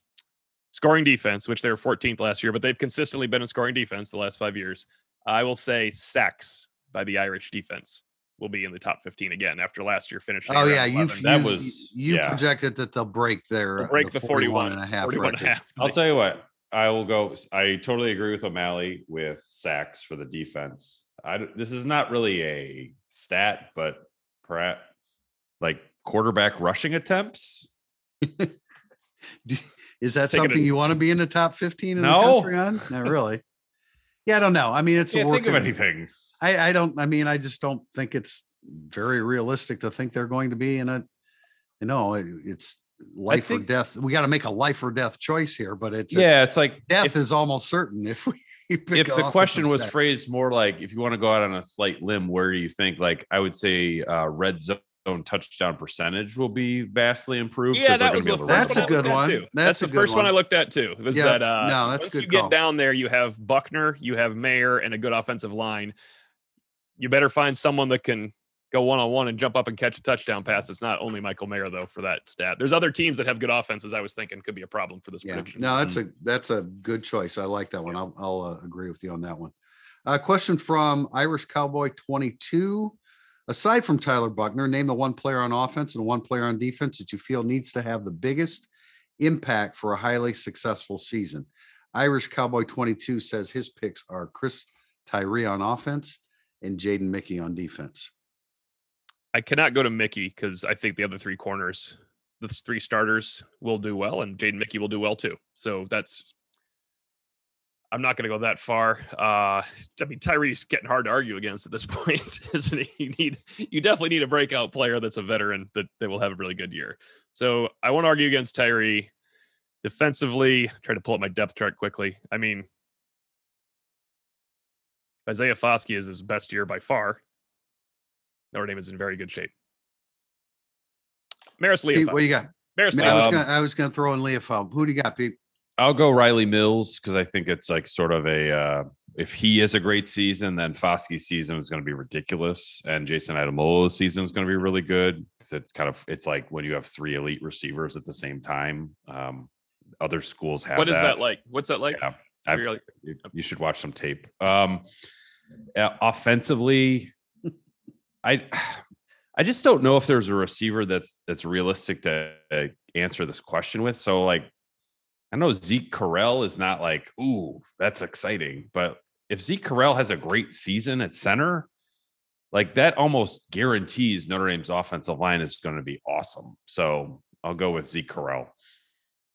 [0.72, 4.10] scoring defense, which they were 14th last year, but they've consistently been in scoring defense
[4.10, 4.88] the last five years.
[5.26, 8.04] I will say sacks by the Irish defense
[8.40, 10.56] will be in the top 15 again after last year finishing.
[10.56, 12.28] Oh yeah, you that was you yeah.
[12.28, 15.04] projected that they'll break their they'll uh, break the, the 41, 41 and a half.
[15.04, 15.72] 41 and a half.
[15.80, 16.44] I'll tell you what.
[16.74, 17.36] I will go.
[17.52, 21.04] I totally agree with O'Malley with sacks for the defense.
[21.24, 23.98] I, this is not really a stat, but
[24.46, 24.80] perhaps
[25.60, 27.68] like quarterback rushing attempts.
[30.02, 32.22] Is that Taking something a, you want to be in the top 15 in no.
[32.22, 32.82] the country on?
[32.90, 33.42] Not really.
[34.26, 34.72] Yeah, I don't know.
[34.72, 35.44] I mean, it's Can't a work.
[35.44, 36.10] Think of anything.
[36.42, 37.00] I, I don't.
[37.00, 40.80] I mean, I just don't think it's very realistic to think they're going to be
[40.80, 41.04] in a.
[41.80, 42.80] You know, it's
[43.16, 43.96] life think, or death.
[43.98, 46.84] We got to make a life or death choice here, but it's yeah, it's like
[46.88, 48.34] death if, is almost certain if we.
[48.70, 51.64] if the question was phrased more like, if you want to go out on a
[51.64, 53.00] slight limb, where do you think?
[53.00, 57.80] Like, I would say uh, red zone own touchdown percentage will be vastly improved.
[57.80, 59.30] Yeah, that was the that's a good one.
[59.30, 60.26] That's, that's the first one.
[60.26, 60.34] one.
[60.34, 60.96] I looked at too.
[61.00, 62.24] Was yeah, that uh, no, that's once good.
[62.24, 62.50] You call.
[62.50, 65.94] get down there, you have Buchner, you have Mayer, and a good offensive line.
[66.98, 68.34] You better find someone that can
[68.72, 70.70] go one on one and jump up and catch a touchdown pass.
[70.70, 72.58] It's not only Michael Mayer though for that stat.
[72.60, 73.94] There's other teams that have good offenses.
[73.94, 75.34] I was thinking could be a problem for this yeah.
[75.34, 75.62] prediction.
[75.62, 76.10] No, that's mm-hmm.
[76.10, 77.38] a that's a good choice.
[77.38, 77.96] I like that one.
[77.96, 79.52] I'll I'll uh, agree with you on that one.
[80.06, 82.92] A question from Irish Cowboy 22.
[83.48, 86.98] Aside from Tyler Buchner, name the one player on offense and one player on defense
[87.00, 88.68] that you feel needs to have the biggest
[89.20, 91.46] impact for a highly successful season.
[91.94, 94.66] Irish Cowboy 22 says his picks are Chris
[95.06, 96.20] Tyree on offense
[96.62, 98.12] and Jaden Mickey on defense.
[99.34, 101.98] I cannot go to Mickey because I think the other three corners,
[102.42, 105.38] the three starters, will do well, and Jaden Mickey will do well too.
[105.56, 106.24] So that's.
[107.92, 109.00] I'm not going to go that far.
[109.18, 112.90] Uh, I mean, Tyree's getting hard to argue against at this point, isn't he?
[112.98, 116.32] You need, you definitely need a breakout player that's a veteran that, that will have
[116.32, 116.98] a really good year.
[117.34, 119.10] So I won't argue against Tyree.
[119.84, 122.16] Defensively, try to pull up my depth chart quickly.
[122.32, 122.66] I mean,
[125.28, 127.22] Isaiah Foskey is his best year by far.
[128.54, 129.52] Notre Dame is in very good shape.
[131.62, 132.14] Marist Liufau.
[132.14, 132.50] what you got?
[132.78, 134.72] Maris I was Um, gonna I was gonna throw in Liufau.
[134.72, 135.36] Who do you got, Pete?
[135.82, 138.84] I'll go Riley Mills because I think it's like sort of a uh,
[139.16, 143.08] if he has a great season, then Foskey's season is going to be ridiculous, and
[143.08, 145.26] Jayson Ademilola's season is going to be really good.
[145.52, 148.96] it kind of it's like when you have three elite receivers at the same time.
[149.08, 149.50] Um,
[150.00, 151.40] other schools have What is that like?
[151.50, 151.98] What's that like?
[152.00, 152.14] Yeah,
[152.48, 154.28] like- you, you should watch some tape.
[154.40, 154.84] Um,
[155.76, 157.12] uh, offensively,
[158.24, 158.46] I
[159.38, 162.64] I just don't know if there's a receiver that's that's realistic to uh,
[162.94, 163.96] answer this question with.
[163.98, 164.44] So like,
[165.32, 168.98] I know Zeke Correll is not like, ooh, that's exciting, but
[169.30, 171.70] if Zeke Correll has a great season at center,
[172.52, 176.58] like that almost guarantees Notre Dame's offensive line is going to be awesome.
[176.66, 178.48] So I'll go with Zeke Correll.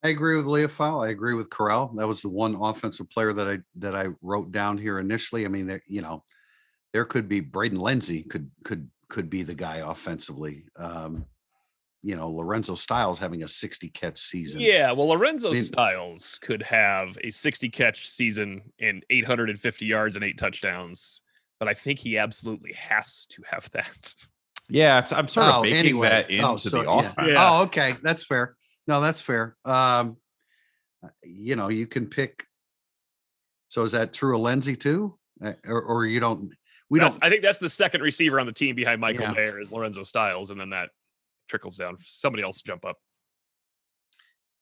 [0.03, 1.05] I agree with Liufau.
[1.05, 1.97] I agree with Correll.
[1.97, 5.47] That was the one offensive player that I that I wrote down here initially.
[5.47, 6.23] I mean, you know,
[6.93, 10.67] there could be Braden Lenzy could could could be the guy offensively.
[10.77, 11.25] Um,
[12.03, 14.61] you know, Lorenzo Styles having a 60 catch season.
[14.61, 20.17] Yeah, well, Lorenzo I mean- Styles could have a 60 catch season and 850 yards
[20.17, 21.23] and eight touchdowns,
[21.59, 24.15] but I think he absolutely has to have that.
[24.69, 26.09] Yeah, I'm sort Oh, of baking anyway.
[26.09, 27.29] that into Oh, so, the offense.
[27.29, 27.37] Yeah.
[27.39, 27.93] Oh, okay.
[28.03, 28.57] That's fair.
[28.89, 29.57] No, that's fair.
[29.65, 30.17] Um,
[31.05, 32.45] uh, you know, you can pick.
[33.69, 35.19] So is that true of Lenzy too?
[35.45, 36.51] Uh, Or, or you don't,
[36.89, 39.33] we That's- don't, I think that's the second receiver on the team behind Michael Yeah.
[39.33, 40.91] Mayer is Lorenzo Styles, and then that
[41.47, 41.97] trickles down.
[42.05, 42.97] Somebody else jump up.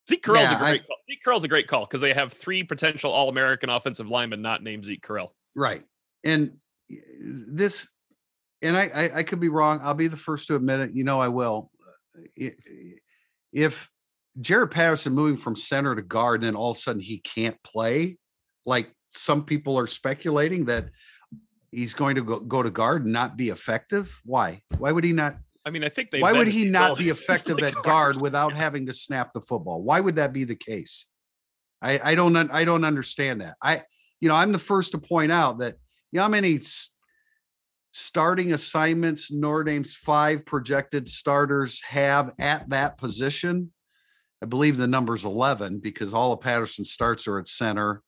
[0.09, 0.97] Zeke Correll's Yeah, a I- great call.
[1.11, 4.63] Zeke Correll's a great call because they have three potential All American offensive linemen not
[4.63, 5.31] named Zeke Carell.
[5.55, 5.83] Right.
[6.25, 6.59] And
[7.21, 7.89] this,
[8.63, 9.81] and I, I, I could be wrong.
[9.83, 10.95] I'll be the first to admit it.
[10.95, 11.71] You know, I will.
[12.39, 12.99] I- i-
[13.53, 13.89] If
[14.41, 17.57] Jarrett Patterson moving from center to guard and then all of a sudden he can't
[17.63, 18.19] play,
[18.67, 20.91] like some people are speculating that
[21.71, 24.21] he's going to go, go to guard and not be effective.
[24.25, 24.61] Why?
[24.79, 25.37] Why would he not?
[25.67, 26.21] I mean, I think they.
[26.21, 29.83] Why would he not be effective at guard without having to snap the football?
[29.83, 31.07] Why would that be the case?
[31.81, 33.57] I, I don't I don't understand that.
[33.63, 33.83] I
[34.21, 35.75] you know I'm the first to point out that
[36.13, 36.61] you know how many
[37.93, 43.73] starting assignments Notre Dame's five projected starters have at that position.
[44.43, 48.03] I believe the number's 11 because all of Patterson starts are at center.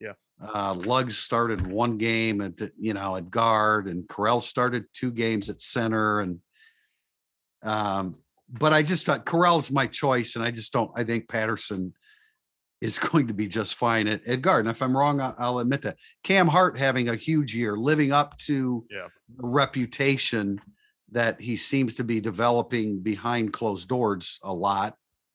[0.00, 0.14] Yeah.
[0.42, 5.50] Uh, Luggs started one game at you know at guard, and Correll started two games
[5.50, 6.40] at center, and
[7.62, 8.16] um,
[8.50, 10.90] but I just thought Correll's my choice, and I just don't.
[10.96, 11.92] I think Patterson
[12.80, 14.66] is going to be just fine at, at guard.
[14.66, 15.98] And if I'm wrong, I'll, I'll admit that.
[16.22, 19.08] Cam Hart having a huge year, living up to Yeah.
[19.36, 20.60] the reputation
[21.10, 24.94] that he seems to be developing behind closed doors a lot,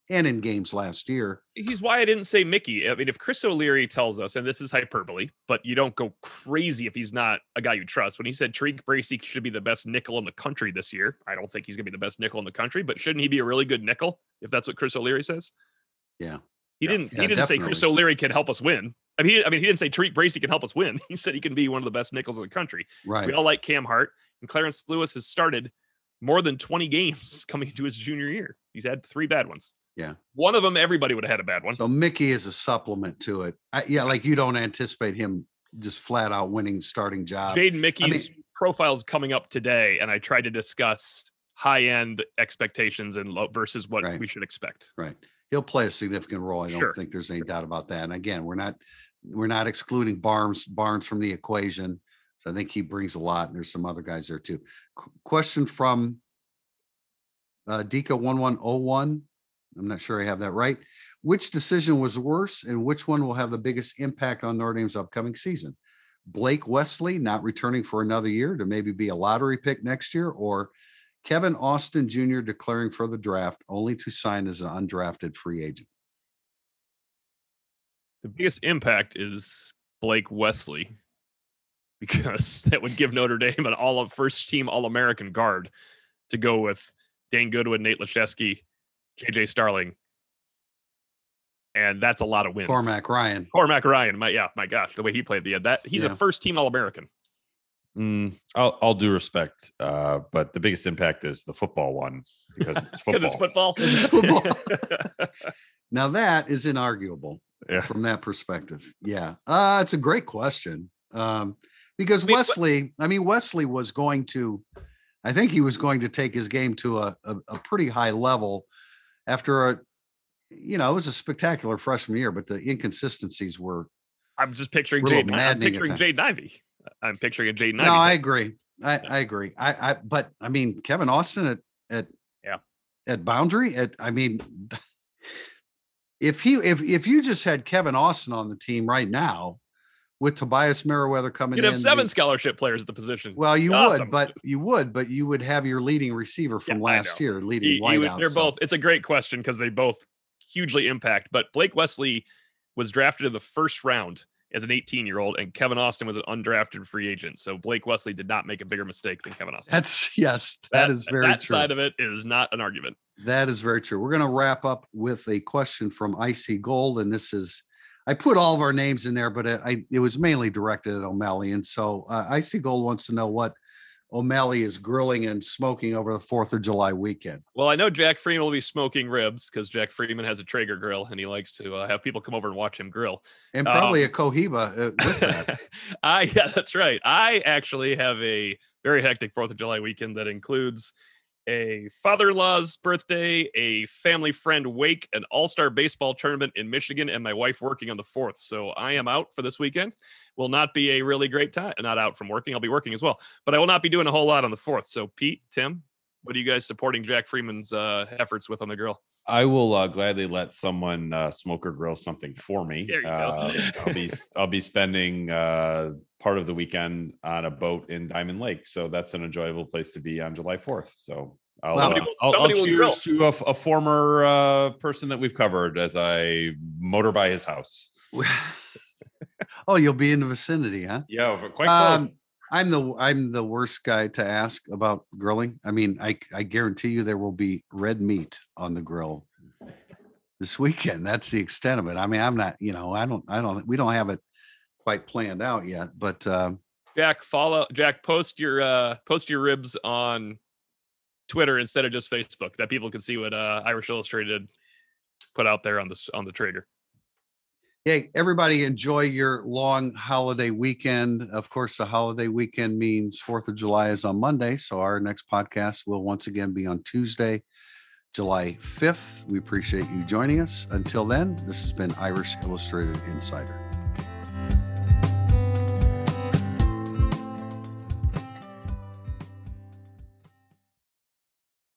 [0.10, 1.42] and in games last year.
[1.56, 2.90] he's why I didn't say Mickey.
[2.90, 6.14] I mean, if Chris O'Leary tells us, and this is hyperbole, but you don't go
[6.22, 8.20] crazy if he's not a guy you trust.
[8.20, 11.18] When he said Tariq Bracy should be the best nickel in the country this year,
[11.28, 13.22] I don't think he's going to be the best nickel in the country, but shouldn't
[13.22, 15.52] he be a really good nickel if that's what Chris O'Leary says?
[16.20, 16.38] Yeah.
[16.80, 17.14] He didn't.
[17.14, 17.82] Yeah, he didn't say Chris.
[17.84, 18.94] O'Leary can help us win.
[19.18, 21.00] I mean, he, I mean, he didn't say Tariq Bracy can help us win.
[21.08, 22.88] He said he can be one of the best nickels in the country.
[23.06, 23.28] Right.
[23.28, 25.72] We all like Cam Hart, and Clarence Lewis has started
[26.20, 28.58] more than 20 games coming into his junior year.
[28.74, 29.74] He's had three bad ones.
[29.96, 30.14] Yeah.
[30.34, 31.76] One of them, everybody would have had a bad one.
[31.76, 33.56] So Mickey is a supplement to it.
[33.72, 35.46] I, yeah, like you don't anticipate him
[35.80, 37.56] just flat out winning starting job.
[37.58, 43.30] Jaden Mickey's profile's coming up today, and I tried to discuss high end expectations and
[43.30, 44.20] low versus what Right.
[44.20, 44.92] we should expect.
[44.98, 45.16] Right.
[45.52, 46.64] He'll play a significant role.
[46.64, 46.94] I don't Sure.
[46.96, 48.04] think there's any doubt about that.
[48.06, 48.76] And again, we're not
[49.26, 52.02] we're not excluding Barnes Barnes from the equation.
[52.40, 53.48] So I think he brings a lot.
[53.48, 54.60] And there's some other guys there too.
[54.96, 56.18] Qu- question from
[57.68, 59.22] uh Dika 1101.
[59.78, 60.78] I'm not sure I have that right.
[61.22, 64.96] Which decision was worse and which one will have the biggest impact on Notre Dame's
[64.96, 65.76] upcoming season?
[66.26, 70.30] Blake Wesley not returning for another year to maybe be a lottery pick next year,
[70.30, 70.70] or
[71.24, 72.42] Kevin Austin Jr.
[72.42, 75.88] declaring for the draft only to sign as an undrafted free agent.
[78.24, 80.98] The biggest impact is Blake Wesley
[82.00, 85.70] because that would give Notre Dame an all first team All American guard
[86.30, 86.82] to go with
[87.32, 88.60] Dane Goodwin, Nate Laszewski,
[89.20, 89.94] JJ Starling.
[91.76, 92.68] And that's a lot of wins.
[92.68, 93.48] Cormac Ryan.
[93.52, 95.66] Cormac Ryan, my yeah, my gosh, the way he played the end.
[95.66, 96.12] That he's Yeah.
[96.12, 97.08] a first team All American.
[97.98, 102.24] Mm, I'll, I'll do respect, uh, but the biggest impact is the football one
[102.58, 103.02] because it's
[103.38, 103.76] football.
[103.78, 104.44] It's football.
[104.48, 104.82] It's
[105.18, 105.28] football.
[105.92, 107.40] Now that is inarguable
[107.70, 107.82] Yeah.
[107.82, 108.94] from that perspective.
[109.04, 109.36] Yeah.
[109.48, 110.90] Uh, it's a great question.
[111.14, 111.58] Um,
[111.98, 114.64] because I mean, what- Wesley, I mean, Wesley was going to,
[115.24, 118.10] I think he was going to take his game to a, a, a pretty high
[118.12, 118.66] level
[119.28, 119.80] after a,
[120.50, 123.88] you know, it was a spectacular freshman year, but the inconsistencies were,
[124.38, 125.40] I'm just picturing We're a little Jade.
[125.40, 125.96] I'm picturing.
[125.96, 126.62] Jade Ivey.
[127.02, 127.86] I'm picturing a Jade Ivey.
[127.88, 128.54] no, I agree.
[128.84, 129.54] I, I agree.
[129.58, 131.60] I, I, but I mean, Kevin Austin at,
[131.90, 132.08] at,
[132.44, 132.58] Yeah.
[133.08, 134.40] at boundary at, I mean,
[136.20, 139.60] if he, if, if you just had Kevin Austin on the team right now
[140.24, 143.34] with Tobias Merriweather coming in, You'd have seven you- scholarship players at the position.
[143.36, 144.08] well, you Awesome.
[144.08, 147.42] would, but you would, but you would have your leading receiver from Yeah, last year,
[147.42, 148.20] leading You- you wide would- out.
[148.20, 148.60] they're so- both.
[148.62, 149.98] It's a great question because they both
[150.40, 151.28] hugely impact.
[151.34, 152.26] But Blake Wesley
[152.78, 156.16] was drafted in the first round as an 18 year old, and Kevin Austin was
[156.16, 157.38] an undrafted free agent.
[157.40, 159.74] So Blake Wesley did not make a bigger mistake than Kevin Austin.
[159.74, 161.56] That's yes, that is very that true.
[161.56, 162.96] side of it is not an argument.
[163.26, 164.00] That is very true.
[164.00, 167.62] We're going to wrap up with a question from Icy Gold, and this is
[168.06, 170.96] I put all of our names in there, but it, I it was mainly directed
[170.96, 173.54] at O'Malley, and so uh, Icy Gold wants to know what
[174.12, 177.42] O'Malley is grilling and smoking over the Fourth of July weekend.
[177.56, 180.78] Well, I know Jack Freeman will be smoking ribs because Jack Freeman has a Traeger
[180.78, 183.24] grill and he likes to uh, have people come over and watch him grill.
[183.56, 185.60] And probably Um, a Cohiba uh, with that.
[186.04, 187.02] I yeah, that's right.
[187.04, 190.94] I actually have a very hectic Fourth of July weekend that includes
[191.48, 197.34] a father-in-law's birthday, a family friend wake, an all-star baseball tournament in Michigan, and my
[197.34, 198.38] wife working on the fourth.
[198.38, 199.96] So I am out for this weekend.
[200.38, 201.74] Will not be a really great time.
[201.80, 202.54] Not out from working.
[202.54, 204.52] I'll be working as well, but I will not be doing a whole lot on
[204.52, 204.86] the fourth.
[204.86, 205.84] So Pete, Tim,
[206.24, 209.02] what are you guys supporting Jack Freeman's uh, efforts with on the grill?
[209.26, 212.86] I will uh, gladly let someone uh, smoke or grill something for me.
[212.88, 213.10] There you go.
[213.10, 213.54] Uh,
[213.86, 218.40] I'll be I'll be spending uh, part of the weekend on a boat in Diamond
[218.42, 220.94] Lake, so that's an enjoyable place to be on July Fourth.
[220.98, 222.94] So I'll, Somebody uh, will- I'll, I'll will grill.
[222.96, 227.90] cheers to a former uh, person that we've covered as I motor by his house.
[229.68, 231.04] oh, you'll be in the vicinity, huh?
[231.08, 231.98] Yeah, quite close.
[232.00, 232.10] Um,
[232.54, 235.60] I'm the I'm the worst guy to ask about grilling.
[235.66, 239.26] I mean, I I guarantee you there will be red meat on the grill
[240.40, 241.06] this weekend.
[241.06, 241.98] That's the extent of it.
[241.98, 244.20] I mean, I'm not, you know, I don't I don't we don't have it
[244.84, 246.60] quite planned out yet, but um
[246.96, 248.04] Jack, follow Jack.
[248.04, 250.38] Post your uh, post your ribs on
[251.28, 254.48] Twitter instead of just Facebook, that people can see what uh, Irish Illustrated
[255.34, 256.68] put out there on the s- on the Traeger.
[257.86, 261.30] Hey, everybody, enjoy your long holiday weekend.
[261.34, 264.56] Of course, the holiday weekend means Fourth of July is on Monday.
[264.56, 267.44] So our next podcast will once again be on Tuesday,
[268.14, 269.28] July 5th.
[269.30, 270.66] We appreciate you joining us.
[270.72, 273.83] Until then, this has been Irish Illustrated Insider.